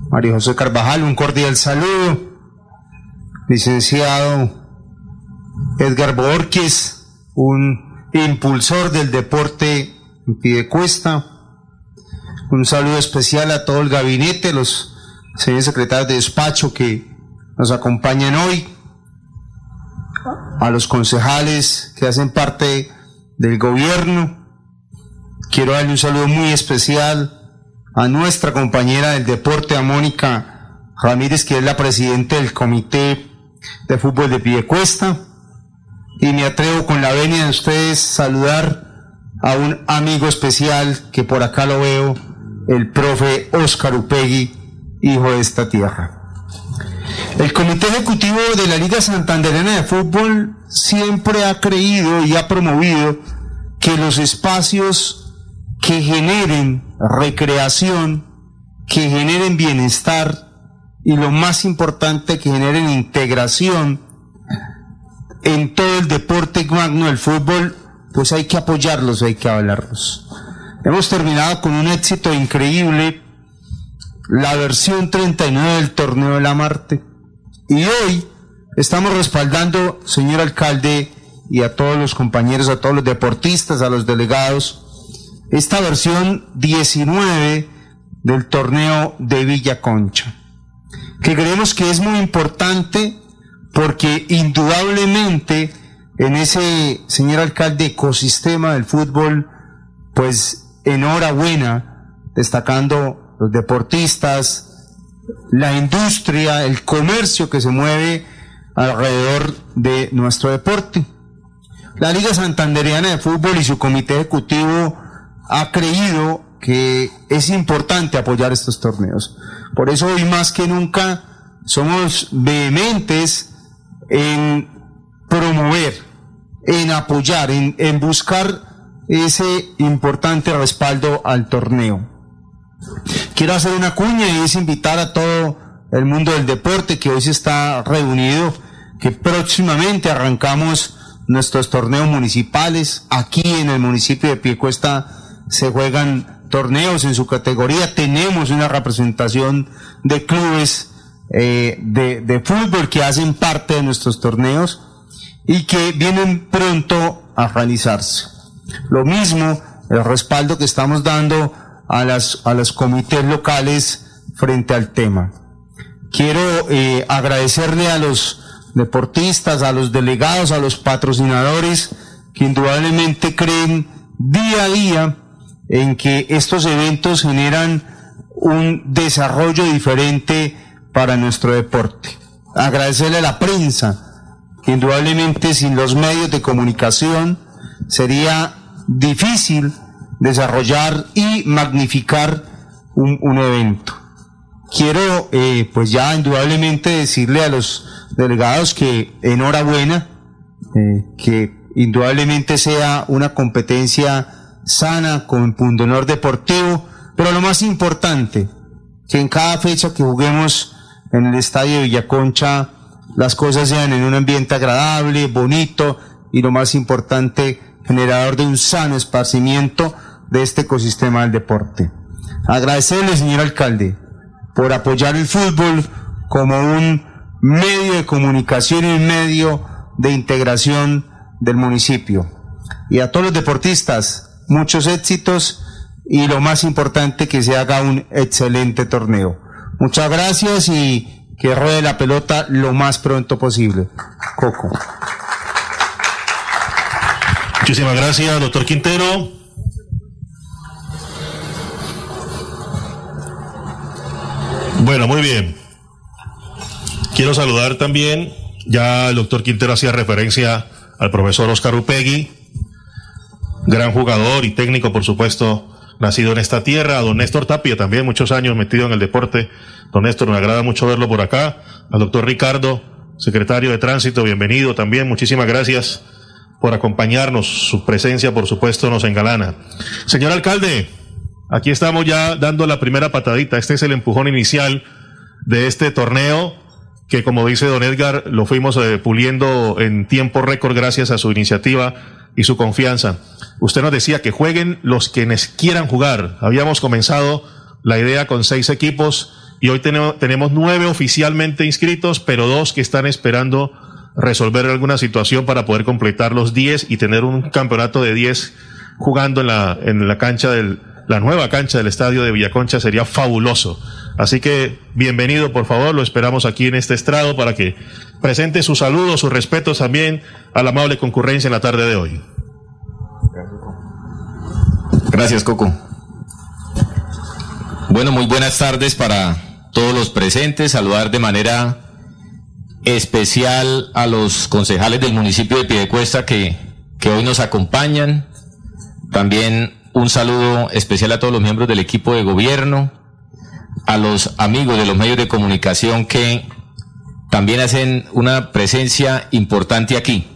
[0.09, 2.30] Mario José Carvajal, un cordial saludo.
[3.51, 4.49] Licenciado
[5.77, 9.93] Edgar Borges, un impulsor del deporte
[10.25, 11.25] en Piedecuesta.
[12.49, 14.95] Un saludo especial a todo el gabinete, los
[15.35, 17.13] señores secretarios de despacho que
[17.57, 18.65] nos acompañan hoy,
[20.61, 22.89] a los concejales que hacen parte
[23.37, 24.47] del gobierno.
[25.51, 27.51] Quiero darle un saludo muy especial
[27.95, 33.29] a nuestra compañera del deporte, a Mónica Ramírez, que es la presidenta del Comité
[33.87, 35.17] de Fútbol de Piedecuesta.
[36.19, 38.91] Y me atrevo con la venia de ustedes saludar
[39.41, 42.15] a un amigo especial que por acá lo veo,
[42.67, 44.55] el profe Óscar Upegui,
[45.01, 46.21] hijo de esta tierra.
[47.39, 53.17] El Comité Ejecutivo de la Liga Santanderena de Fútbol siempre ha creído y ha promovido
[53.79, 55.33] que los espacios
[55.81, 58.25] que generen recreación,
[58.87, 60.50] que generen bienestar
[61.03, 64.01] y lo más importante, que generen integración
[65.43, 67.75] en todo el deporte magno del fútbol,
[68.13, 70.27] pues hay que apoyarlos, hay que hablarlos.
[70.83, 73.21] Hemos terminado con un éxito increíble
[74.27, 77.03] la versión 39 del torneo de la Marte.
[77.67, 78.25] Y hoy
[78.77, 81.11] estamos respaldando, señor alcalde,
[81.49, 84.85] y a todos los compañeros, a todos los deportistas, a los delegados,
[85.51, 87.67] esta versión 19
[88.23, 90.33] del torneo de Villa Concha,
[91.21, 93.19] que creemos que es muy importante
[93.73, 95.73] porque indudablemente
[96.17, 99.49] en ese, señor alcalde, ecosistema del fútbol,
[100.13, 104.97] pues enhorabuena, destacando los deportistas,
[105.51, 108.25] la industria, el comercio que se mueve
[108.75, 111.05] alrededor de nuestro deporte.
[111.97, 114.97] La Liga Santanderiana de Fútbol y su comité ejecutivo
[115.49, 119.37] ha creído que es importante apoyar estos torneos.
[119.75, 121.23] Por eso hoy más que nunca
[121.65, 123.53] somos vehementes
[124.09, 124.67] en
[125.29, 125.93] promover,
[126.65, 128.71] en apoyar, en, en buscar
[129.07, 132.07] ese importante respaldo al torneo.
[133.35, 135.57] Quiero hacer una cuña y es invitar a todo
[135.91, 138.53] el mundo del deporte que hoy se está reunido,
[138.99, 140.97] que próximamente arrancamos
[141.27, 143.05] nuestros torneos municipales.
[143.09, 145.07] Aquí en el municipio de Piecuesta
[145.49, 147.95] se juegan torneos en su categoría.
[147.95, 149.67] Tenemos una representación
[150.03, 150.91] de clubes
[151.33, 154.81] eh, de, fútbol que hacen parte de nuestros torneos
[155.47, 158.27] y que vienen pronto a realizarse.
[158.89, 161.53] Lo mismo, el respaldo que estamos dando
[161.87, 165.31] a las, a los comités locales frente al tema.
[166.11, 168.41] Quiero eh, agradecerle a los
[168.73, 171.95] deportistas, a los delegados, a los patrocinadores
[172.33, 173.87] que indudablemente creen
[174.17, 175.17] día a día
[175.71, 177.81] en que estos eventos generan
[178.35, 180.55] un desarrollo diferente
[180.91, 182.09] para nuestro deporte.
[182.53, 187.39] Agradecerle a la prensa, que indudablemente sin los medios de comunicación
[187.87, 188.53] sería
[188.87, 189.71] difícil
[190.19, 192.43] desarrollar y magnificar
[192.93, 193.93] un, evento.
[194.75, 197.85] Quiero eh, pues ya indudablemente decirle a los
[198.17, 200.09] delegados que enhorabuena,
[200.75, 206.85] eh, que indudablemente sea una competencia sana con pundonor deportivo,
[207.15, 208.49] pero lo más importante,
[209.07, 210.75] que en cada fecha que juguemos
[211.11, 212.69] en el estadio de Villaconcha
[213.15, 215.97] las cosas sean en un ambiente agradable, bonito
[216.31, 219.93] y lo más importante, generador de un sano esparcimiento
[220.29, 221.91] de este ecosistema del deporte.
[222.47, 223.97] Agradecerle, señor alcalde,
[224.55, 225.83] por apoyar el fútbol
[226.29, 227.05] como un
[227.41, 229.65] medio de comunicación y un medio
[229.97, 231.05] de integración
[231.41, 232.29] del municipio.
[232.89, 235.63] Y a todos los deportistas, muchos éxitos
[236.05, 239.39] y lo más importante, que se haga un excelente torneo.
[239.79, 241.07] Muchas gracias y
[241.39, 243.87] que ruede la pelota lo más pronto posible.
[244.35, 244.69] Coco.
[247.61, 249.31] Muchísimas gracias, doctor Quintero.
[254.81, 255.55] Bueno, muy bien.
[257.15, 258.33] Quiero saludar también,
[258.65, 260.67] ya el doctor Quintero hacía referencia
[260.99, 262.40] al profesor Oscar Upegui,
[263.67, 265.67] gran jugador y técnico, por supuesto,
[265.99, 269.49] nacido en esta tierra, a don Néstor Tapia, también muchos años metido en el deporte.
[269.91, 271.57] Don Néstor, me agrada mucho verlo por acá.
[271.91, 272.81] Al doctor Ricardo,
[273.17, 276.03] secretario de Tránsito, bienvenido también, muchísimas gracias
[276.59, 277.45] por acompañarnos.
[277.69, 279.55] Su presencia, por supuesto, nos engalana.
[280.05, 280.89] Señor alcalde,
[281.49, 283.57] aquí estamos ya dando la primera patadita.
[283.57, 284.83] Este es el empujón inicial
[285.45, 286.55] de este torneo
[287.09, 291.31] que, como dice don Edgar, lo fuimos eh, puliendo en tiempo récord gracias a su
[291.31, 293.17] iniciativa y su confianza.
[293.59, 296.37] Usted nos decía que jueguen los quienes quieran jugar.
[296.41, 297.43] Habíamos comenzado
[297.83, 303.05] la idea con seis equipos y hoy tenemos, nueve oficialmente inscritos, pero dos que están
[303.05, 303.71] esperando
[304.15, 308.53] resolver alguna situación para poder completar los diez y tener un campeonato de diez
[308.97, 313.05] jugando en la, en la cancha del, la nueva cancha del estadio de Villaconcha sería
[313.05, 313.79] fabuloso.
[314.17, 317.75] Así que bienvenido, por favor, lo esperamos aquí en este estrado para que
[318.21, 320.21] presente sus saludos, sus respetos también
[320.53, 322.21] a la amable concurrencia en la tarde de hoy.
[325.11, 325.73] Gracias, Coco.
[327.89, 330.71] Bueno, muy buenas tardes para todos los presentes.
[330.71, 331.79] Saludar de manera
[332.85, 336.57] especial a los concejales del municipio de Piedecuesta que,
[336.99, 338.27] que hoy nos acompañan.
[339.11, 342.91] También un saludo especial a todos los miembros del equipo de gobierno,
[343.85, 346.45] a los amigos de los medios de comunicación que
[347.29, 350.27] también hacen una presencia importante aquí.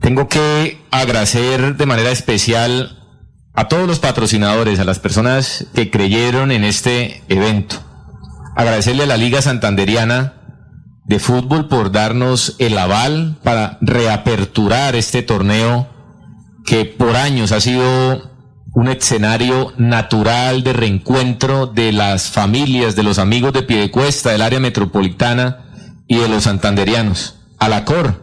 [0.00, 3.02] Tengo que agradecer de manera especial
[3.54, 7.76] a todos los patrocinadores, a las personas que creyeron en este evento.
[8.54, 10.34] Agradecerle a la Liga Santanderiana
[11.04, 15.88] de Fútbol por darnos el aval para reaperturar este torneo
[16.64, 18.35] que por años ha sido
[18.76, 24.60] un escenario natural de reencuentro de las familias, de los amigos de Piedecuesta, del área
[24.60, 25.64] metropolitana
[26.06, 27.36] y de los santanderianos.
[27.58, 28.22] A la COR,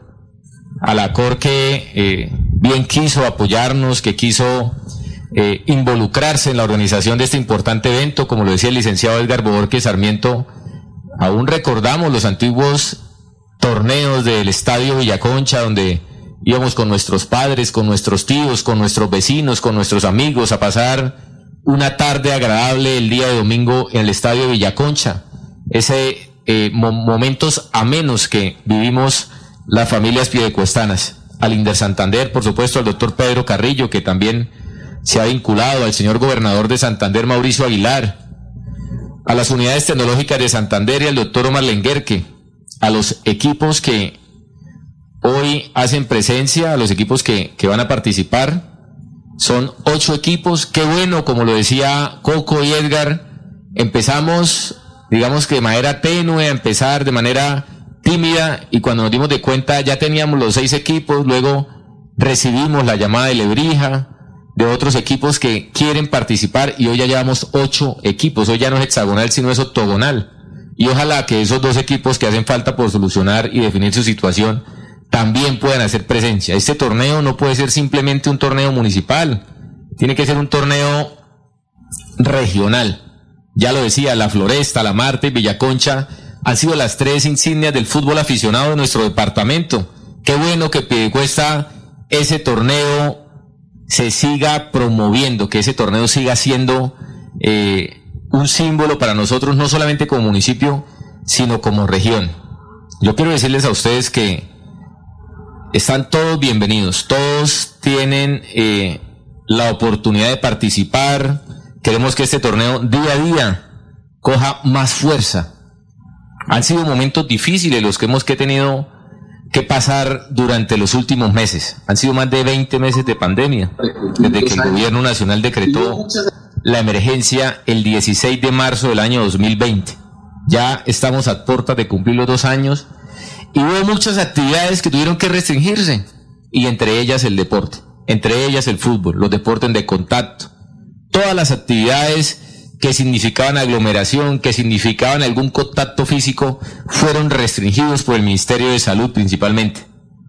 [0.80, 4.76] a la COR que eh, bien quiso apoyarnos, que quiso
[5.34, 9.41] eh, involucrarse en la organización de este importante evento, como lo decía el licenciado Edgar
[9.41, 10.45] Borges Sarmiento,
[11.18, 12.99] aún recordamos los antiguos
[13.60, 15.99] torneos del Estadio Villaconcha, donde
[16.46, 21.18] íbamos con nuestros padres, con nuestros tíos, con nuestros vecinos, con nuestros amigos a pasar
[21.64, 25.24] una tarde agradable el día de domingo en el Estadio Villaconcha.
[25.70, 29.30] Ese eh, momentos amenos que vivimos
[29.68, 31.18] las familias piedecuestanas.
[31.39, 34.50] Al Inder Santander, por supuesto, al doctor Pedro Carrillo, que también
[35.04, 38.28] se ha vinculado, al señor gobernador de Santander, Mauricio Aguilar,
[39.26, 42.26] a las unidades tecnológicas de Santander y al doctor Omar Lenguerque,
[42.80, 44.20] a los equipos que
[45.24, 48.74] hoy hacen presencia, a los equipos que, que van a participar.
[49.38, 50.65] Son ocho equipos.
[50.65, 53.34] Qué bueno, como lo decía Coco y Edgar,
[53.76, 54.76] empezamos,
[55.09, 57.65] digamos que de manera tenue, a empezar de manera
[58.03, 61.67] tímida y cuando nos dimos de cuenta ya teníamos los seis equipos, luego
[62.17, 64.09] recibimos la llamada de Lebrija,
[64.55, 68.78] de otros equipos que quieren participar y hoy ya llevamos ocho equipos, hoy ya no
[68.78, 70.32] es hexagonal sino es octogonal
[70.76, 74.63] y ojalá que esos dos equipos que hacen falta por solucionar y definir su situación
[75.14, 76.55] también puedan hacer presencia.
[76.55, 79.45] Este torneo no puede ser simplemente un torneo municipal,
[79.95, 81.16] tiene que ser un torneo
[82.18, 82.99] regional.
[83.55, 86.07] Ya lo decía, la Floresta, la Marte, Villaconcha
[86.43, 89.88] han sido las tres insignias del fútbol aficionado de nuestro departamento.
[90.24, 91.70] Qué bueno que Piedecuesta
[92.09, 93.28] ese torneo
[93.88, 96.95] se siga promoviendo, que ese torneo siga siendo
[97.39, 98.01] eh,
[98.32, 100.88] un símbolo para nosotros, no solamente como municipio,
[101.24, 102.32] sino como región.
[102.99, 104.51] Yo quiero decirles a ustedes que
[105.74, 109.01] están todos bienvenidos, todos tienen eh,
[109.47, 111.43] la oportunidad de participar.
[111.82, 113.69] Queremos que este torneo día a día
[114.19, 115.55] coja más fuerza.
[116.47, 118.88] Han sido momentos difíciles los que hemos que tenido
[119.51, 121.78] que pasar durante los últimos meses.
[121.88, 123.71] Han sido más de 20 meses de pandemia,
[124.19, 126.07] desde que el gobierno nacional decretó
[126.61, 129.97] la emergencia el 16 de marzo del año 2020.
[130.47, 132.88] Ya estamos a puertas de cumplir los dos años
[133.54, 136.06] y hubo muchas actividades que tuvieron que restringirse
[136.51, 140.51] y entre ellas el deporte, entre ellas el fútbol, los deportes de contacto,
[141.12, 142.39] todas las actividades
[142.80, 149.12] que significaban aglomeración, que significaban algún contacto físico, fueron restringidos por el Ministerio de Salud
[149.12, 149.86] principalmente.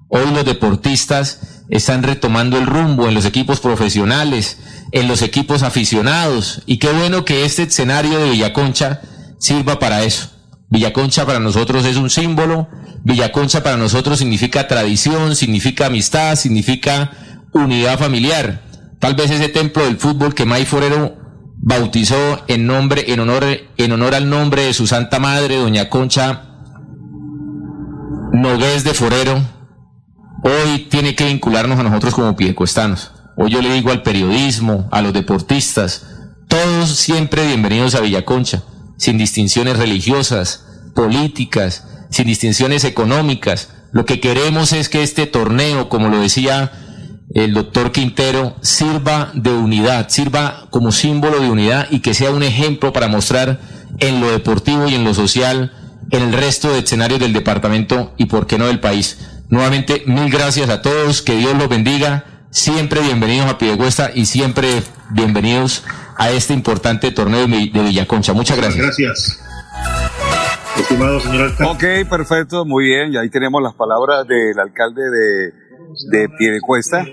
[0.08, 4.58] Hoy los deportistas están retomando el rumbo en los equipos profesionales,
[4.92, 9.00] en los equipos aficionados, y qué bueno que este escenario de Villaconcha
[9.40, 10.30] sirva para eso.
[10.74, 12.66] Villaconcha para nosotros es un símbolo,
[13.04, 17.12] Villaconcha para nosotros significa tradición, significa amistad, significa
[17.52, 18.60] unidad familiar.
[18.98, 21.14] Tal vez ese templo del fútbol que May Forero
[21.58, 23.44] bautizó en nombre, en honor,
[23.76, 26.42] en honor al nombre de su santa madre, doña Concha
[28.32, 29.40] Nogués de Forero,
[30.42, 33.12] hoy tiene que vincularnos a nosotros como piedecuestanos.
[33.36, 36.04] Hoy yo le digo al periodismo, a los deportistas,
[36.48, 38.64] todos siempre bienvenidos a Villaconcha,
[38.96, 40.63] sin distinciones religiosas,
[40.94, 43.70] políticas, sin distinciones económicas.
[43.92, 46.72] Lo que queremos es que este torneo, como lo decía
[47.34, 52.42] el doctor Quintero, sirva de unidad, sirva como símbolo de unidad y que sea un
[52.42, 53.60] ejemplo para mostrar
[53.98, 55.72] en lo deportivo y en lo social
[56.10, 59.18] en el resto de escenarios del departamento y por qué no del país.
[59.48, 64.82] Nuevamente, mil gracias a todos, que Dios los bendiga, siempre bienvenidos a Piedecuesta y siempre
[65.10, 65.82] bienvenidos
[66.16, 68.32] a este importante torneo de Villaconcha.
[68.32, 68.96] Muchas gracias.
[68.96, 69.40] Gracias.
[71.70, 73.12] Ok, perfecto, muy bien.
[73.12, 75.52] Y ahí tenemos las palabras del alcalde de,
[76.10, 77.04] de Piedecuesta,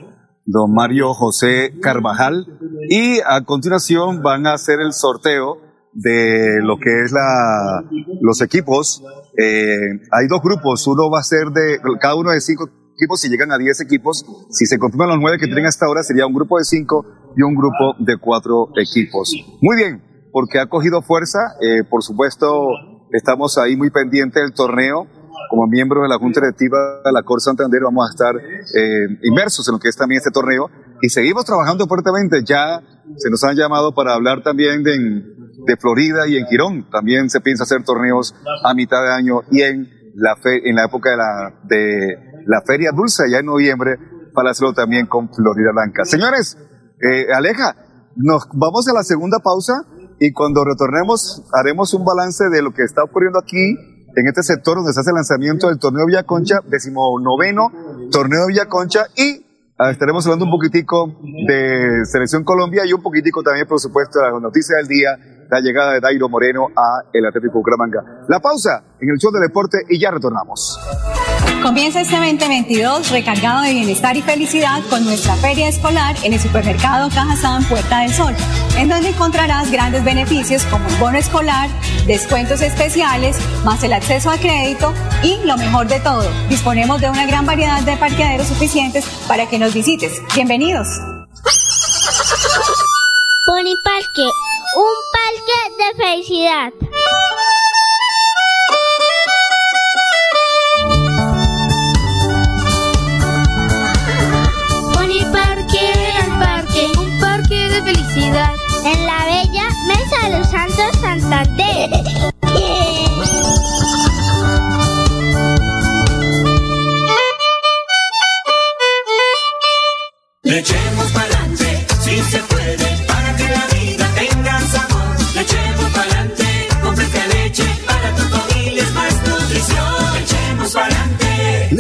[0.45, 2.47] don Mario José Carvajal.
[2.89, 5.57] Y a continuación van a hacer el sorteo
[5.93, 7.83] de lo que es la,
[8.21, 9.03] los equipos.
[9.37, 9.77] Eh,
[10.11, 13.51] hay dos grupos, uno va a ser de, cada uno de cinco equipos, si llegan
[13.51, 16.57] a diez equipos, si se confirman los nueve que tienen hasta ahora, sería un grupo
[16.57, 17.05] de cinco
[17.35, 19.33] y un grupo de cuatro equipos.
[19.61, 22.69] Muy bien, porque ha cogido fuerza, eh, por supuesto,
[23.11, 25.07] estamos ahí muy pendientes del torneo.
[25.49, 29.67] Como miembros de la Junta Directiva de la Cor Santander vamos a estar eh, inmersos
[29.67, 30.69] en lo que es también este torneo
[31.01, 32.41] y seguimos trabajando fuertemente.
[32.45, 32.81] Ya
[33.17, 36.89] se nos han llamado para hablar también de, de Florida y en Girón.
[36.89, 38.33] También se piensa hacer torneos
[38.63, 42.61] a mitad de año y en la, fe, en la época de la, de la
[42.65, 43.97] Feria Dulce, ya en noviembre,
[44.33, 46.05] para hacerlo también con Florida Blanca.
[46.05, 46.57] Señores,
[47.01, 47.75] eh, Aleja,
[48.15, 49.85] nos vamos a la segunda pausa
[50.23, 53.73] y cuando retornemos haremos un balance de lo que está ocurriendo aquí
[54.15, 57.71] en este sector donde se hace el lanzamiento del torneo Villa Concha, decimonoveno
[58.11, 59.43] torneo Villa Concha y
[59.79, 64.31] ah, estaremos hablando un poquitico de Selección Colombia y un poquitico también, por supuesto, de
[64.31, 65.09] las noticias del día,
[65.51, 68.23] la llegada de Dairo Moreno a el Atlético Bucaramanga.
[68.29, 70.79] La pausa en el show de deporte y ya retornamos.
[71.61, 77.09] Comienza este 2022 recargado de bienestar y felicidad con nuestra feria escolar en el supermercado
[77.09, 78.33] Cajazán Puerta del Sol,
[78.77, 81.69] en donde encontrarás grandes beneficios como el bono escolar,
[82.07, 87.27] descuentos especiales, más el acceso a crédito y lo mejor de todo, disponemos de una
[87.27, 90.21] gran variedad de parqueaderos suficientes para que nos visites.
[90.33, 90.87] Bienvenidos.
[93.83, 94.23] Parque,
[94.75, 95.10] un
[95.45, 96.73] parque de felicidad.
[107.83, 108.55] felicidad.
[108.85, 111.89] En la bella Mesa de los Santos Santander.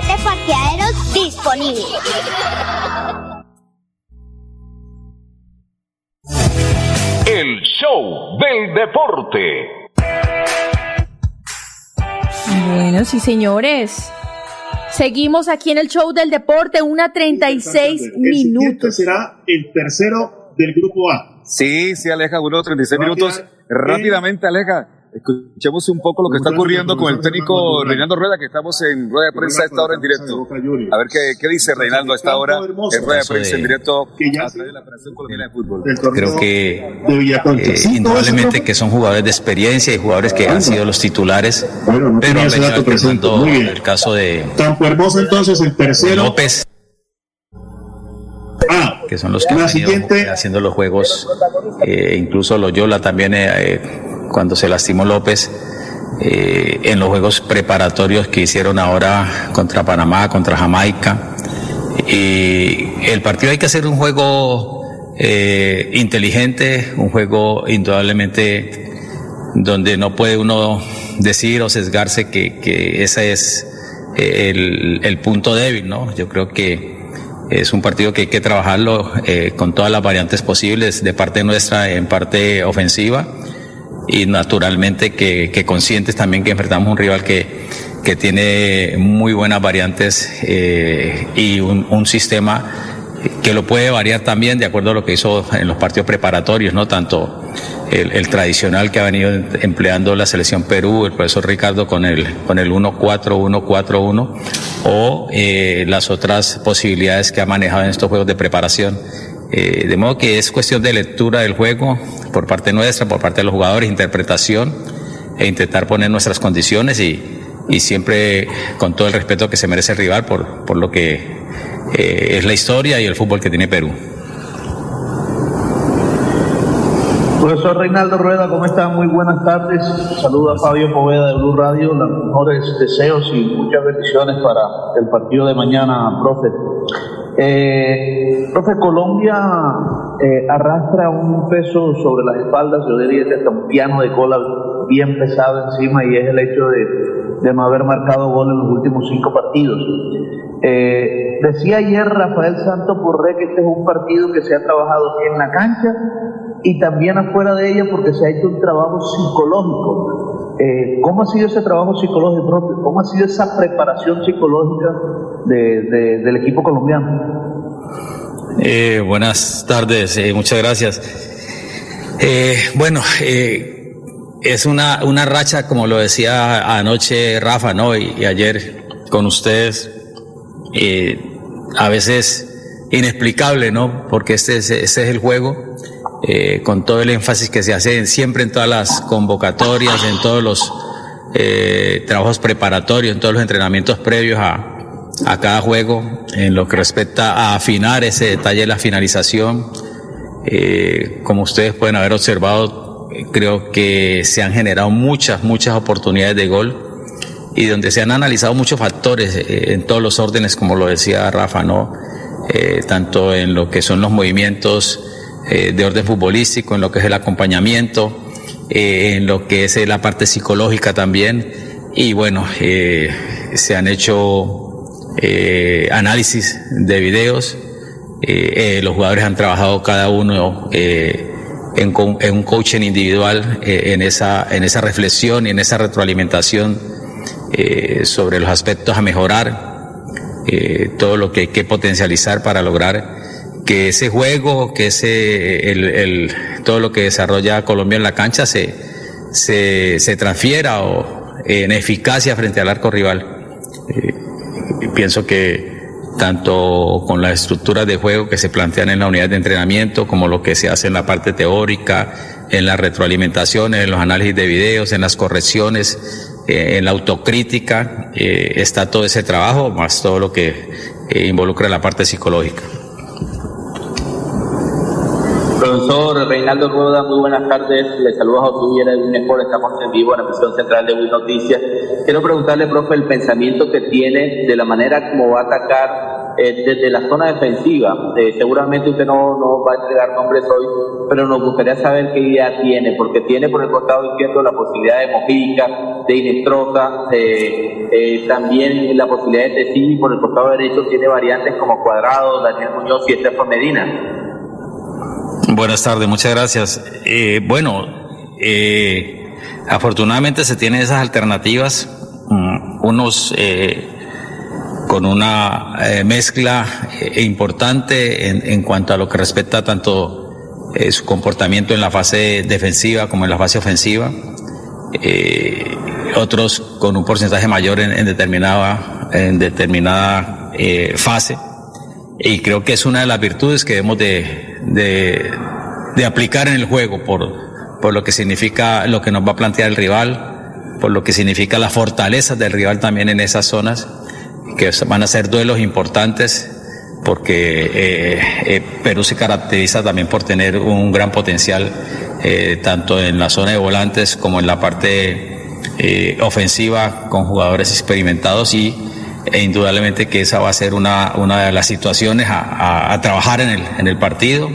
[0.00, 1.84] 127 parqueaderos disponibles.
[7.26, 9.88] El show del deporte.
[12.74, 14.10] Bueno, sí, señores.
[14.90, 18.96] Seguimos aquí en el show del deporte, una 36 Este minutos.
[18.96, 21.40] será el tercero del grupo A.
[21.44, 23.44] Sí, sí, Aleja, uno 36 minutos.
[23.68, 24.88] Rápidamente, Aleja,
[25.18, 29.10] escuchemos un poco lo que está ocurriendo con el técnico Reinaldo Rueda, que estamos en
[29.10, 30.46] rueda de prensa a esta hora en directo.
[30.92, 34.02] A ver qué, qué dice Reinaldo a esta hora en rueda de prensa en directo
[34.02, 35.82] a través de la Federación Colombiana de Fútbol.
[36.14, 40.98] Creo que eh, indudablemente que son jugadores de experiencia y jugadores que han sido los
[40.98, 41.66] titulares,
[42.20, 46.24] pero han venido el caso de Campo Hermoso entonces el tercero.
[46.24, 46.66] López,
[49.08, 51.26] que son los que la han venido haciendo los juegos,
[51.84, 53.80] eh, incluso Loyola también, eh, eh,
[54.30, 55.50] cuando se lastimó López,
[56.20, 61.36] eh, en los juegos preparatorios que hicieron ahora contra Panamá, contra Jamaica.
[62.06, 64.82] Y el partido hay que hacer un juego
[65.16, 68.88] eh, inteligente, un juego indudablemente
[69.54, 70.82] donde no puede uno
[71.18, 73.66] decir o sesgarse que, que ese es
[74.16, 76.14] eh, el, punto débil, ¿no?
[76.14, 76.98] Yo creo que
[77.50, 81.44] es un partido que hay que trabajarlo eh, con todas las variantes posibles de parte
[81.44, 83.26] nuestra en parte ofensiva
[84.08, 87.68] y naturalmente que, que conscientes también que enfrentamos un rival que,
[88.02, 92.72] que tiene muy buenas variantes eh, y un, sistema
[93.42, 96.72] que lo puede variar también de acuerdo a lo que hizo en los partidos preparatorios,
[96.72, 96.88] ¿no?
[96.88, 97.42] Tanto
[97.90, 99.30] el, el tradicional que ha venido
[99.60, 104.40] empleando la selección Perú, el profesor Ricardo con el, con el 1-4-1-4-1,
[104.84, 108.98] o eh, las otras posibilidades que ha manejado en estos juegos de preparación.
[109.50, 111.98] Eh, de modo que es cuestión de lectura del juego
[112.38, 114.72] por parte nuestra, por parte de los jugadores, interpretación
[115.38, 118.46] e intentar poner nuestras condiciones y, y siempre
[118.78, 121.14] con todo el respeto que se merece el rival por, por lo que
[121.96, 123.90] eh, es la historia y el fútbol que tiene Perú.
[127.40, 128.88] Profesor Reinaldo Rueda, ¿cómo está?
[128.88, 129.84] Muy buenas tardes.
[130.22, 134.60] Saludo a Fabio Poveda de Blue Radio, los mejores deseos y muchas bendiciones para
[135.00, 136.48] el partido de mañana, profe.
[137.36, 139.34] Eh, profe, Colombia
[140.20, 144.38] eh, arrastra un peso sobre las espaldas, yo diría que hasta un piano de cola
[144.88, 148.70] bien pesado encima y es el hecho de, de no haber marcado gol en los
[148.78, 149.78] últimos cinco partidos.
[150.62, 155.04] Eh, decía ayer Rafael Santos Borré que este es un partido que se ha trabajado
[155.30, 155.94] en la cancha
[156.64, 160.56] y también afuera de ella porque se ha hecho un trabajo psicológico.
[160.58, 162.82] Eh, ¿Cómo ha sido ese trabajo psicológico?
[162.82, 164.92] ¿Cómo ha sido esa preparación psicológica
[165.46, 167.38] de, del equipo colombiano?
[168.60, 171.00] Eh, buenas tardes, eh, muchas gracias.
[172.20, 173.94] Eh, bueno, eh,
[174.42, 177.96] es una, una racha, como lo decía anoche Rafa, ¿no?
[177.96, 179.90] Y, ayer con ustedes,
[180.74, 181.18] eh,
[181.76, 184.06] a veces inexplicable, ¿no?
[184.08, 185.76] Porque este es, este es el juego,
[186.26, 190.42] eh, con todo el énfasis que se hace siempre en todas las convocatorias, en todos
[190.42, 190.72] los
[192.06, 194.77] trabajos preparatorios, en todos los entrenamientos previos a,
[195.26, 199.66] a cada juego, en lo que respecta a afinar ese detalle de la finalización.
[200.46, 206.46] Eh, como ustedes pueden haber observado, creo que se han generado muchas, muchas oportunidades de
[206.46, 206.84] gol
[207.54, 211.30] y donde se han analizado muchos factores eh, en todos los órdenes, como lo decía
[211.30, 211.92] Rafa, ¿no?
[212.50, 215.00] Eh, tanto en lo que son los movimientos
[215.50, 218.14] eh, de orden futbolístico, en lo que es el acompañamiento,
[218.68, 221.52] eh, en lo que es la parte psicológica también.
[221.94, 223.08] Y bueno, eh,
[223.54, 224.67] se han hecho
[225.20, 227.56] eh, análisis de videos,
[228.22, 231.30] eh, eh, los jugadores han trabajado cada uno eh,
[231.76, 236.78] en, en un coaching individual, eh, en, esa, en esa reflexión y en esa retroalimentación
[237.52, 239.76] eh, sobre los aspectos a mejorar,
[240.98, 243.16] todo lo que hay que potencializar para lograr
[243.66, 246.34] que ese juego, que ese, el, el-
[246.64, 248.74] todo lo que desarrolla Colombia en la cancha se,
[249.30, 253.26] se, se transfiera o, en eficacia frente al arco rival.
[254.94, 255.78] Pienso que
[256.18, 260.28] tanto con las estructuras de juego que se plantean en la unidad de entrenamiento, como
[260.28, 264.46] lo que se hace en la parte teórica, en las retroalimentaciones, en los análisis de
[264.46, 270.18] videos, en las correcciones, eh, en la autocrítica, eh, está todo ese trabajo, más todo
[270.18, 270.70] lo que
[271.08, 272.62] eh, involucra la parte psicológica.
[275.68, 278.00] Profesor Reinaldo Rueda, muy buenas tardes.
[278.00, 279.42] Le saluda a Viera de Winesport.
[279.42, 281.60] Estamos en vivo en la emisión central de Win Noticias.
[282.06, 286.64] Quiero preguntarle, profe, el pensamiento que tiene de la manera como va a atacar eh,
[286.64, 288.14] desde la zona defensiva.
[288.16, 290.66] Eh, seguramente usted no, no va a entregar nombres hoy,
[291.10, 295.00] pero nos gustaría saber qué idea tiene, porque tiene por el costado izquierdo la posibilidad
[295.00, 295.66] de Mojica,
[296.08, 301.82] de Inestrosa, eh, también la posibilidad de Tessini, por el costado derecho tiene variantes como
[301.82, 304.27] Cuadrado, Daniel Muñoz y Estefan Medina.
[305.50, 306.82] Buenas tardes, muchas gracias.
[307.06, 309.34] Eh, bueno, eh,
[309.66, 311.88] afortunadamente se tienen esas alternativas,
[312.28, 313.88] mm, unos eh,
[314.88, 320.34] con una eh, mezcla eh, importante en, en cuanto a lo que respecta tanto
[320.74, 324.12] eh, su comportamiento en la fase defensiva como en la fase ofensiva,
[326.14, 330.52] otros con un porcentaje mayor en, determinada, en determinada
[330.96, 331.38] fase
[332.18, 334.58] y creo que es una de las virtudes que debemos de,
[335.94, 339.36] de, aplicar en el juego por, por lo que significa lo que nos va a
[339.36, 343.88] plantear el rival, por lo que significa las fortalezas del rival también en esas zonas,
[344.56, 346.50] que van a ser duelos importantes
[347.04, 351.70] porque eh, eh, Perú se caracteriza también por tener un gran potencial
[352.22, 355.38] eh, tanto en la zona de volantes como en la parte
[355.78, 358.74] eh, ofensiva con jugadores experimentados y
[359.32, 363.00] e indudablemente que esa va a ser una, una de las situaciones a, a- a
[363.00, 364.50] trabajar en el, en el partido,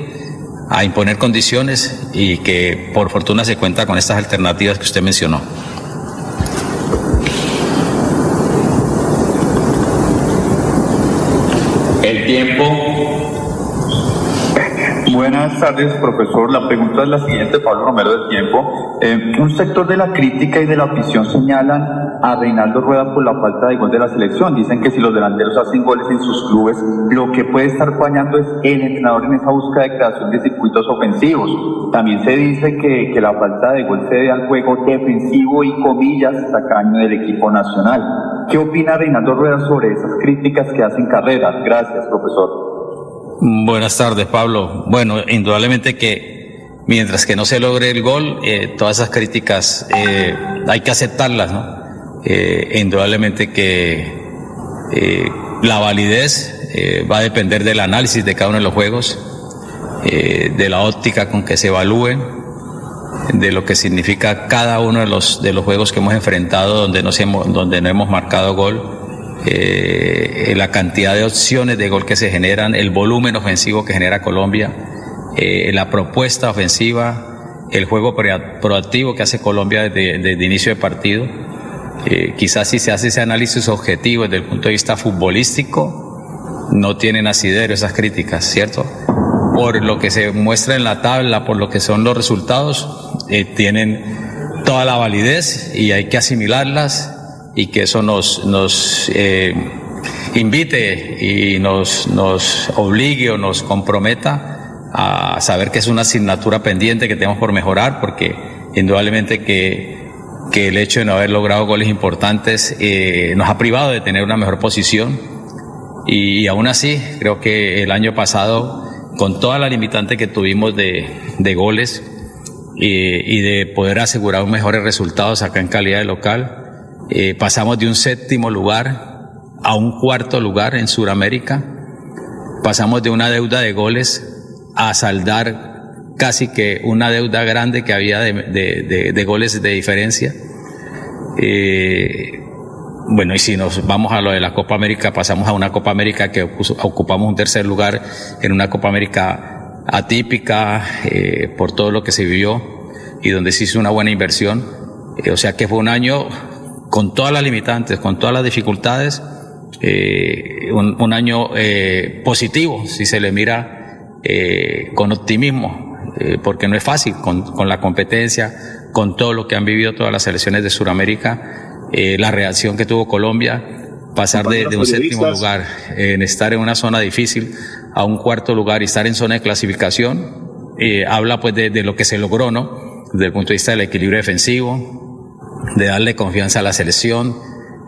[0.69, 5.41] a imponer condiciones y que por fortuna se cuenta con estas alternativas que usted mencionó.
[12.03, 12.63] El tiempo.
[15.13, 16.51] Buenas tardes, profesor.
[16.51, 18.99] La pregunta es la siguiente, Pablo Romero del Tiempo.
[19.01, 23.21] Eh, un sector de la crítica y de la afición señalan a Reinaldo Rueda por
[23.21, 24.55] la falta de gol de la selección.
[24.55, 26.77] Dicen que si los delanteros hacen goles en sus clubes,
[27.09, 30.87] lo que puede estar fallando es el entrenador en esa búsqueda de creación de circuitos
[30.87, 31.91] ofensivos.
[31.91, 35.73] También se dice que, que la falta de gol se debe al juego defensivo y
[35.83, 38.01] comillas tacaño del equipo nacional.
[38.49, 41.51] ¿Qué opina Reinaldo Rueda sobre esas críticas que hacen carrera?
[41.65, 43.37] Gracias, profesor.
[43.65, 44.85] Buenas tardes, Pablo.
[44.87, 50.33] Bueno, indudablemente que mientras que no se logre el gol, eh, todas esas críticas eh,
[50.69, 51.82] hay que aceptarlas, ¿no?
[52.25, 54.07] Eh, indudablemente que
[54.93, 55.29] eh,
[55.61, 59.19] la validez eh, va a depender del análisis de cada uno de los juegos,
[60.03, 62.21] de la óptica con que se evalúen
[63.33, 67.01] de lo que significa cada uno de los, de los juegos que hemos enfrentado donde,
[67.01, 68.81] nos hemos, donde no hemos marcado gol.
[69.45, 74.75] la cantidad de opciones de gol que se generan, el volumen ofensivo que genera Colombia,
[75.71, 81.25] la propuesta ofensiva, el juego proactivo que hace Colombia desde, desde inicio de partido.
[82.05, 86.97] Eh, quizás si se hace ese análisis objetivo desde el punto de vista futbolístico, no
[86.97, 88.85] tienen asidero esas críticas, ¿cierto?
[89.55, 93.45] Por lo que se muestra en la tabla, por lo que son los resultados, eh,
[93.45, 94.03] tienen
[94.65, 97.15] toda la validez y hay que asimilarlas
[97.55, 99.53] y que eso nos, nos eh,
[100.33, 107.07] invite y nos, nos obligue o nos comprometa a saber que es una asignatura pendiente
[107.07, 108.35] que tenemos por mejorar, porque
[108.75, 110.02] indudablemente que,
[110.51, 114.23] que el hecho de no haber logrado goles importantes eh, nos ha privado de tener
[114.23, 115.19] una mejor posición.
[116.05, 118.83] Y, y aún así, creo que el año pasado,
[119.17, 121.09] con toda la limitante que tuvimos de,
[121.39, 122.03] de goles
[122.79, 126.63] eh, y de poder asegurar mejores resultados acá en calidad de local,
[127.09, 129.13] eh, pasamos de un séptimo lugar
[129.63, 131.63] a un cuarto lugar en Sudamérica.
[132.63, 134.27] Pasamos de una deuda de goles
[134.75, 135.72] a saldar
[136.17, 140.33] casi que una deuda grande que había de, de- de- goles de diferencia.
[141.37, 142.39] Eh,
[143.15, 145.91] bueno, y si nos vamos a lo de la Copa América, pasamos a una Copa
[145.91, 148.01] América que ocu- ocupamos un tercer lugar
[148.41, 152.61] en una Copa América atípica eh, por todo lo que se vivió
[153.21, 154.63] y donde se hizo una buena inversión.
[155.23, 156.27] Eh, o sea que fue un año
[156.89, 159.21] con todas las limitantes, con todas las dificultades,
[160.71, 161.49] un, un año
[162.23, 163.97] positivo si se le mira
[164.95, 168.53] con optimismo, eh, porque no es fácil con, con la competencia,
[168.91, 172.85] con todo lo que han vivido todas las selecciones de Sudamérica, eh, la reacción que
[172.85, 173.63] tuvo Colombia,
[174.15, 175.65] pasar de, de un séptimo lugar
[175.97, 177.55] en estar en una zona difícil
[177.95, 181.83] a un cuarto lugar y estar en zona de clasificación, eh, habla pues de, de
[181.83, 183.05] lo que se logró, ¿no?
[183.13, 185.39] Desde el punto de vista del equilibrio defensivo,
[185.75, 187.35] de darle confianza a la selección,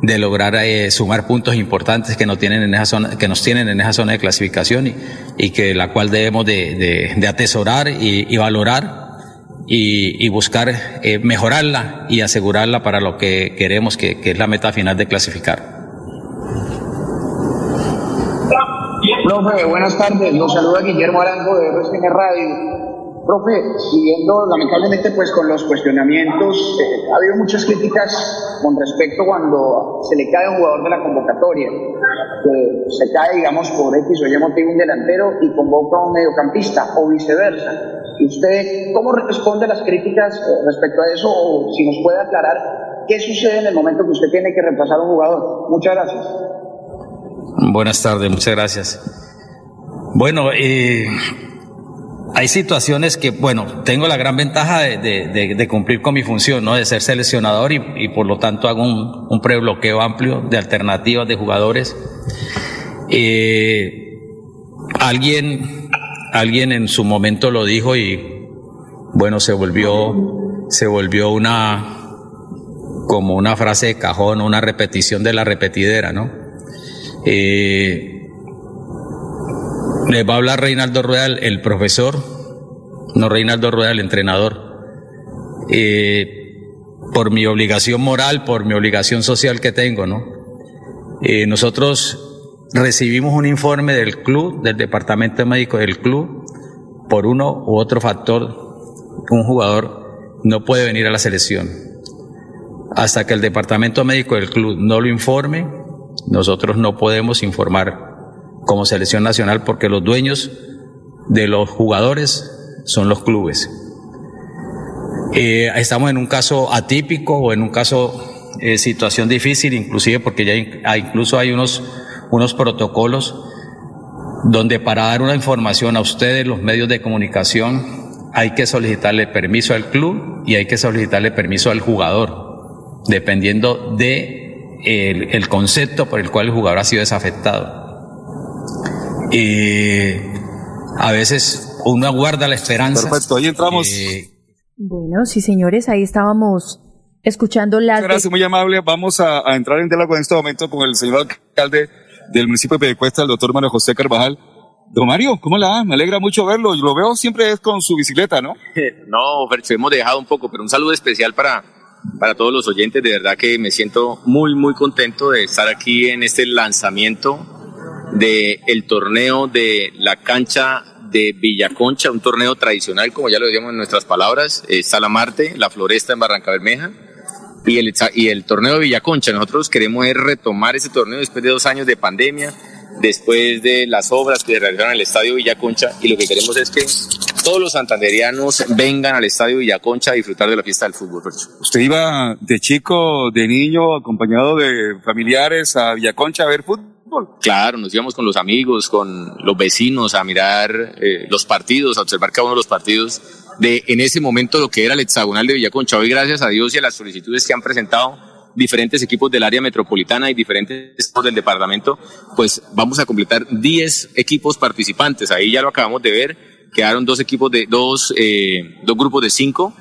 [0.02, 3.70] de lograr eh, sumar puntos importantes que nos tienen en esa zona, que nos tienen
[3.70, 4.96] en esa zona de clasificación y,
[5.38, 9.06] y que la cual debemos de, de- atesorar y, valorar
[9.68, 10.70] y, buscar
[11.02, 15.08] eh, mejorarla y asegurarla para lo que queremos, que, que es la meta final de
[15.08, 15.74] clasificar.
[19.28, 20.34] Profe, buenas tardes.
[20.34, 22.75] Los saluda Guillermo Arango de RCN Radio.
[23.26, 30.02] Profe, siguiendo lamentablemente pues con los cuestionamientos, eh, ha habido muchas críticas con respecto cuando
[30.08, 34.22] se le cae a un jugador de la convocatoria, que se cae digamos por X
[34.22, 37.72] o Y motivo un delantero y convoca a un mediocampista o viceversa.
[38.20, 42.22] ¿Y usted cómo responde a las críticas eh, respecto a eso o si nos puede
[42.22, 45.70] aclarar qué sucede en el momento que usted tiene que reemplazar a un jugador?
[45.72, 46.28] Muchas gracias.
[47.74, 49.02] Buenas tardes, muchas gracias.
[50.14, 51.08] Bueno, eh,
[52.36, 56.76] hay situaciones que, bueno, tengo la gran ventaja de, cumplir con mi función, ¿no?
[56.76, 61.36] De ser seleccionador y, por lo tanto hago un, un prebloqueo amplio de alternativas de
[61.36, 61.96] jugadores.
[63.10, 64.20] Eh,
[65.00, 65.90] alguien,
[66.34, 68.20] alguien en su momento lo dijo y,
[69.14, 70.14] bueno, se volvió,
[70.70, 72.10] se volvió una,
[73.08, 76.30] como una frase de cajón, una repetición de la repetidera, ¿no?
[77.26, 78.15] Eh,
[80.10, 82.16] les va a hablar Reinaldo Rueda, el- profesor,
[83.16, 84.62] no Reinaldo Rueda, el entrenador.
[85.70, 86.42] Eh,
[87.14, 90.24] por mi obligación moral, por mi obligación social que tengo, ¿no?
[91.22, 92.20] Eh, nosotros
[92.74, 96.46] recibimos un informe del club, del departamento médico del club,
[97.10, 98.54] por uno u otro factor,
[99.30, 101.70] un jugador no puede venir a la selección.
[102.96, 105.68] Hasta que el departamento médico del club no lo informe,
[106.28, 108.15] nosotros no podemos informar
[108.66, 110.52] como selección nacional porque los dueños
[111.28, 112.52] de los jugadores
[112.86, 113.70] son los clubes.
[115.34, 120.46] Eh, estamos en un caso atípico o en un caso eh, situación difícil, inclusive porque
[120.46, 121.84] ya incluso hay unos,
[122.32, 123.36] unos protocolos
[124.46, 129.74] donde para dar una información a ustedes, los medios de comunicación, hay que solicitarle permiso
[129.74, 134.44] al club y hay que solicitarle permiso al jugador, dependiendo de
[134.86, 137.85] el concepto por el cual el jugador ha sido desafectado.
[139.32, 140.14] Y
[140.98, 143.10] a veces uno aguarda la esperanza.
[143.10, 143.90] Perfecto, ahí entramos.
[144.78, 146.82] Bueno, sí, señores, ahí estábamos
[147.24, 147.98] escuchando las.
[147.98, 148.82] Muchas gracias, muy amable.
[148.82, 151.90] Vamos a, a entrar en diálogo en este momento con el señor alcalde
[152.32, 154.38] del municipio de Piedecuesta, el doctor Mario José Carvajal.
[154.92, 155.84] Don Mario, ¿cómo la va?
[155.84, 156.76] Me alegra mucho verlo.
[156.76, 158.54] Yo lo veo siempre es con su bicicleta, ¿no?
[159.08, 161.64] No, Fercho, hemos dejado un poco, pero un saludo especial para,
[162.20, 163.02] para todos los oyentes.
[163.02, 167.55] De verdad que me siento muy, muy contento de estar aquí en este lanzamiento
[168.14, 173.72] del el torneo de la cancha de Villaconcha, un torneo tradicional, como ya lo decíamos
[173.72, 176.92] en nuestras palabras, eh, Salamarte, la Floresta en Barranca Bermeja,
[177.66, 179.32] y el, y el torneo de Villaconcha.
[179.32, 182.54] Nosotros queremos retomar ese torneo después de dos años de pandemia,
[183.02, 186.56] después de las obras que se realizaron en el Estadio Villaconcha, y lo que queremos
[186.58, 186.86] es que
[187.44, 191.22] todos los santanderianos vengan al Estadio Villaconcha a disfrutar de la fiesta del fútbol.
[191.60, 196.95] ¿Usted iba de chico, de niño, acompañado de familiares a Villaconcha a ver fútbol?
[197.42, 202.02] Claro, nos íbamos con los amigos, con los vecinos a mirar eh, los partidos, a
[202.02, 203.22] observar cada uno de los partidos
[203.60, 205.98] de en ese momento lo que era el hexagonal de Villaconcha.
[205.98, 208.18] Hoy, gracias a Dios y a las solicitudes que han presentado
[208.56, 212.00] diferentes equipos del área metropolitana y diferentes equipos del departamento,
[212.36, 215.32] pues vamos a completar 10 equipos participantes.
[215.32, 216.38] Ahí ya lo acabamos de ver,
[216.74, 219.74] quedaron dos equipos de dos, eh, dos grupos de cinco.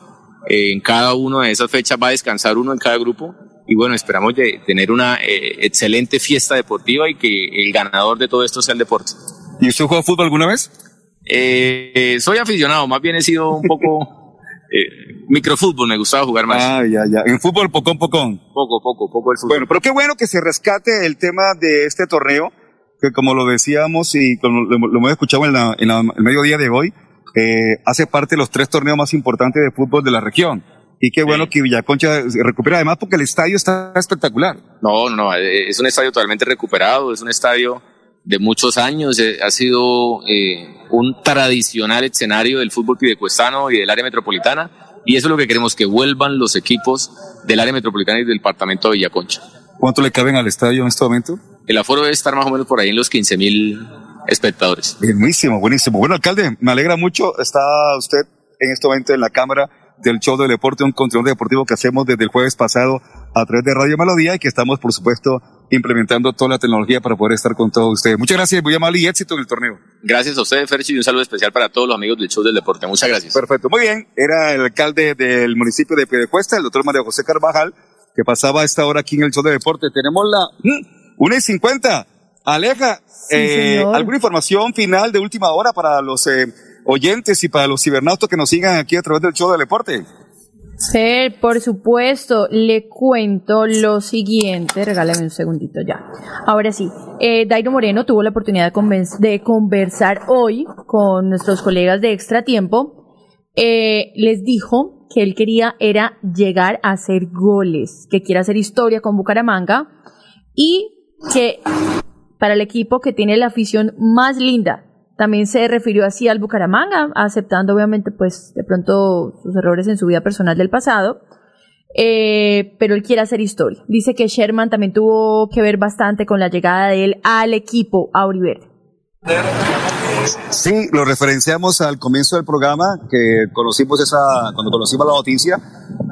[0.47, 3.35] En cada uno de esas fechas va a descansar uno en cada grupo
[3.67, 8.29] y bueno, esperamos de tener una eh, excelente fiesta deportiva y que el ganador de
[8.29, 9.13] todo esto sea el deporte.
[9.61, 10.71] ¿Y usted jugó fútbol alguna vez?
[11.27, 14.39] Eh, soy aficionado, más bien he sido un poco
[14.73, 16.63] eh, microfútbol, me gustaba jugar más.
[16.63, 17.23] Ah, ya, ya.
[17.25, 18.39] En fútbol, pocón, pocón.
[18.53, 19.49] Poco, poco, poco el fútbol.
[19.49, 22.53] Bueno, pero qué bueno que se rescate el tema de este torneo,
[23.01, 26.23] que como lo decíamos y como lo, lo hemos escuchado en, la, en la- el
[26.23, 26.93] mediodía de hoy,
[27.37, 30.63] eh, hace parte de los tres torneos más importantes de fútbol de la región.
[31.07, 34.57] Y qué bueno que Villaconcha se recupera, además porque el estadio está espectacular.
[34.81, 37.83] No, no, eh, es un estadio totalmente recuperado, es un estadio
[38.25, 43.91] de muchos años, eh, ha sido eh, un tradicional escenario del fútbol pidecuestano y del
[43.91, 44.71] área metropolitana,
[45.05, 47.13] y eso es lo que queremos, que vuelvan los equipos
[47.47, 49.43] del área metropolitana y del departamento de Villaconcha.
[49.79, 51.39] ¿Cuánto le caben al estadio en este momento?
[51.67, 53.87] El aforo debe estar más o menos por ahí en los 15 mil
[54.27, 54.97] espectadores.
[54.99, 55.99] Buenísimo, buenísimo.
[55.99, 57.39] Bueno, alcalde, me alegra mucho.
[57.39, 57.61] Está
[57.99, 58.21] usted
[58.59, 59.69] en este momento en la cámara
[59.99, 63.01] del show del deporte, un contenido deportivo que hacemos desde el jueves pasado
[63.35, 67.17] a través de Radio Melodía y que estamos, por supuesto, implementando toda la tecnología para
[67.17, 68.19] poder estar con todos ustedes.
[68.19, 69.79] Muchas gracias, muy amable y éxito en el torneo.
[70.03, 72.55] Gracias a ustedes, Ferchi, y un saludo especial para todos los amigos del show del
[72.55, 72.87] deporte.
[72.87, 73.35] Muchas gracias.
[73.35, 74.09] Perfecto, muy bien.
[74.17, 77.75] Era el alcalde del municipio de Piedecuesta, el doctor María José Carvajal,
[78.15, 79.89] que pasaba a esta hora aquí en el show de deporte.
[79.93, 82.07] Tenemos la mm, una y cincuenta.
[82.45, 83.01] Aleja,
[83.31, 83.83] eh.
[83.95, 86.47] ¿alguna información final de última hora para los eh,
[86.85, 90.05] oyentes y para los cibernautas que nos sigan aquí a través del show del deporte?
[90.93, 94.85] Fer, por supuesto, le cuento lo siguiente.
[94.85, 96.05] Regálame un segundito ya.
[96.47, 96.91] Ahora sí,
[97.21, 98.73] eh, Dairo Moreno tuvo la oportunidad
[99.21, 103.05] de conversar hoy con nuestros colegas de Extra Tiempo.
[103.55, 109.01] Eh, les dijo que él quería era llegar a hacer goles, que quiere hacer historia
[109.01, 109.89] con Bucaramanga
[110.55, 110.91] y
[111.33, 111.61] que
[112.39, 114.85] para el equipo que tiene la afición más linda.
[115.17, 120.07] También se refirió así al Bucaramanga, aceptando obviamente pues de pronto sus errores en su
[120.07, 121.21] vida personal del pasado.
[121.97, 123.85] Eh, pero él quiere hacer historia.
[123.87, 128.11] Dice que Sherman también tuvo que ver bastante con la llegada de él al equipo
[128.13, 128.69] Auriverde.
[130.51, 134.17] Sí, lo referenciamos al comienzo del programa, que conocimos esa,
[134.55, 135.59] cuando conocimos la noticia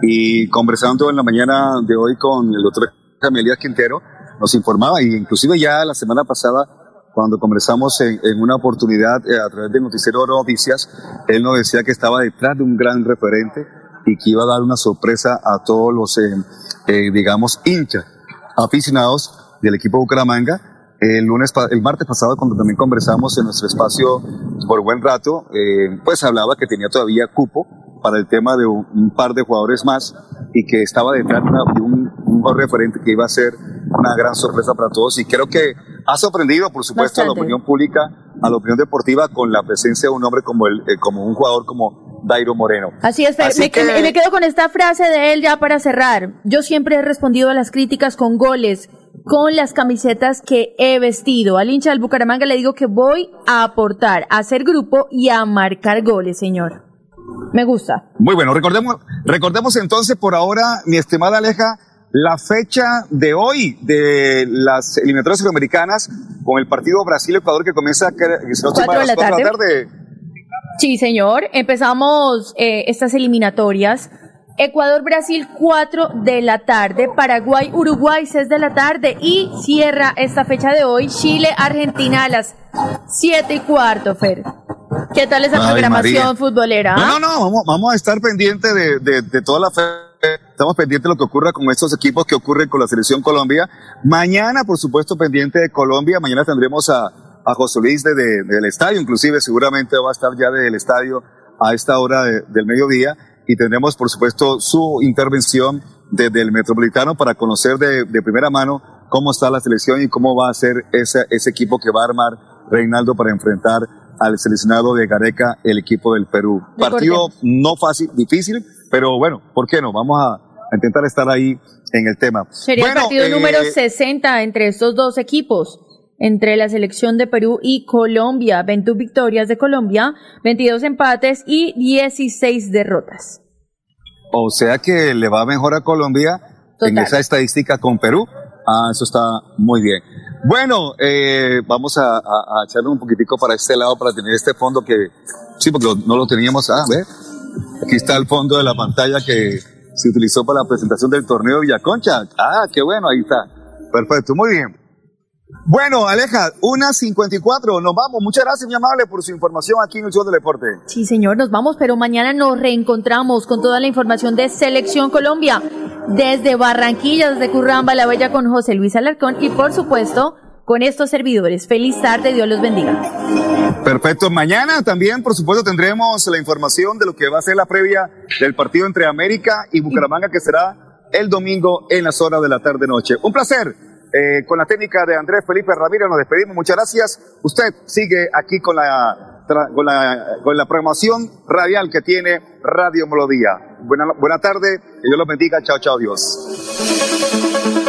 [0.03, 4.01] y conversando en la mañana de hoy con el doctor Camilías Quintero,
[4.41, 6.82] nos informaba, y inclusive ya la semana pasada,
[7.13, 10.89] cuando conversamos en, en una oportunidad eh, a través del noticiero Oro Noticias,
[11.29, 13.67] él nos decía que estaba detrás de un gran referente
[14.07, 16.35] y que iba a dar una sorpresa a todos los, eh,
[16.87, 18.05] eh, digamos, hinchas,
[18.57, 20.61] aficionados del equipo Bucaramanga,
[21.01, 24.23] el lunes, el martes pasado, cuando también conversamos en nuestro espacio
[24.69, 25.47] por buen rato,
[26.05, 29.85] pues hablaba que tenía todavía cupo para el tema de un, un par de jugadores
[29.85, 30.15] más
[30.53, 31.43] y que estaba detrás
[31.75, 33.53] de un, un referente que iba a ser
[33.87, 35.19] una gran sorpresa para todos.
[35.19, 35.75] Y creo que
[36.07, 38.01] ha sorprendido, por supuesto, a la opinión pública,
[38.43, 41.35] a la opinión deportiva, con la presencia de un hombre como, el, eh, como un
[41.35, 42.89] jugador como Dairo Moreno.
[43.03, 43.39] Así es.
[43.41, 46.35] Así me, que- me- me quedo con esta frase de él ya para cerrar.
[46.45, 48.91] Yo siempre he respondido a las críticas con goles,
[49.25, 51.59] con las camisetas que he vestido.
[51.59, 55.45] Al hincha del Bucaramanga le digo que voy a aportar, a hacer grupo y a
[55.45, 56.85] marcar goles, señor.
[57.53, 58.05] Me gusta.
[58.19, 61.79] Muy bueno, recordemos, recordemos entonces por ahora, mi estimada Aleja,
[62.13, 66.11] la fecha de hoy de las eliminatorias sudamericanas
[66.45, 68.17] con el partido Brasil-Ecuador que comienza mal,
[68.75, 69.85] Cuatro a de las la cuatro de la tarde.
[69.87, 70.03] tarde.
[70.79, 71.45] Sí, señor.
[71.53, 74.11] Empezamos eh, estas eliminatorias.
[74.59, 80.85] Ecuador-Brasil 4 de la tarde, Paraguay-Uruguay 6 de la tarde y cierra esta fecha de
[80.85, 82.55] hoy Chile-Argentina a las
[83.09, 84.43] 7 y cuarto, Fer.
[85.15, 86.35] ¿Qué tal esa Ay, programación María.
[86.37, 86.97] futbolera?
[86.97, 89.83] No, no, no, vamos, vamos a estar pendientes de, de, de toda la fe.
[90.51, 93.69] Estamos pendientes de lo que ocurra con estos equipos que ocurren con la selección Colombia.
[94.05, 96.19] Mañana, por supuesto, pendiente de Colombia.
[96.21, 97.07] Mañana tendremos a,
[97.45, 101.23] a José Luis de- de- del estadio, inclusive seguramente va a estar ya del estadio
[101.61, 103.17] a esta hora de- del mediodía.
[103.49, 105.83] Y tendremos, por supuesto, su intervención
[106.13, 110.37] desde el Metropolitano para conocer de, de primera mano cómo está la selección y cómo
[110.37, 112.33] va a ser ese, ese equipo que va a armar
[112.71, 113.81] Reinaldo para enfrentar
[114.23, 116.63] al seleccionado de Gareca, el equipo del Perú.
[116.79, 119.93] Partido no fácil, difícil, pero bueno, ¿por qué no?
[119.93, 121.59] Vamos a, a intentar estar ahí
[121.93, 122.47] en el tema.
[122.51, 125.81] Sería Bueno, el partido eh, número 60 entre estos dos equipos,
[126.19, 128.63] entre la selección de Perú y Colombia.
[128.63, 133.43] 21 victorias de Colombia, 22 empates y 16 derrotas.
[134.33, 136.41] O sea que le va mejor a Colombia
[136.81, 137.05] en Total.
[137.05, 138.27] esa estadística con Perú.
[138.67, 139.21] Ah, eso está
[139.59, 140.01] muy bien.
[140.45, 144.55] Bueno, eh, vamos a, a- a echarle un poquitico para este lado para tener este
[144.55, 145.09] fondo que,
[145.59, 146.69] sí, porque no lo teníamos.
[146.71, 147.05] Ah, ver.
[147.85, 149.61] Aquí está el fondo de la pantalla que
[149.95, 152.23] se utilizó para la presentación del torneo Villaconcha.
[152.39, 153.47] Ah, qué bueno, ahí está.
[153.93, 154.77] Perfecto, muy bien.
[155.65, 158.21] Bueno, Aleja, una 54, nos vamos.
[158.21, 160.67] Muchas gracias, mi amable, por su información aquí en el Show del Deporte.
[160.87, 165.63] Sí, señor, nos vamos, pero mañana nos reencontramos con toda la información de Selección Colombia
[166.09, 170.35] desde Barranquilla, desde Curramba, La Bella con José Luis Alarcón y por supuesto
[170.65, 171.67] con estos servidores.
[171.67, 173.01] Feliz tarde, Dios los bendiga.
[173.85, 174.31] Perfecto.
[174.31, 178.11] Mañana también, por supuesto, tendremos la información de lo que va a ser la previa
[178.41, 182.61] del partido entre América y Bucaramanga, que será el domingo en las horas de la
[182.61, 183.17] tarde-noche.
[183.23, 183.92] Un placer.
[184.13, 186.55] Eh, con la técnica de Andrés Felipe Ramírez nos despedimos.
[186.55, 187.39] Muchas gracias.
[187.43, 193.79] Usted sigue aquí con la, con la, con la programación radial que tiene Radio Melodía.
[193.81, 194.79] Buena, buena tarde.
[194.79, 195.63] Que Dios los bendiga.
[195.63, 197.89] Chao, chao, Dios.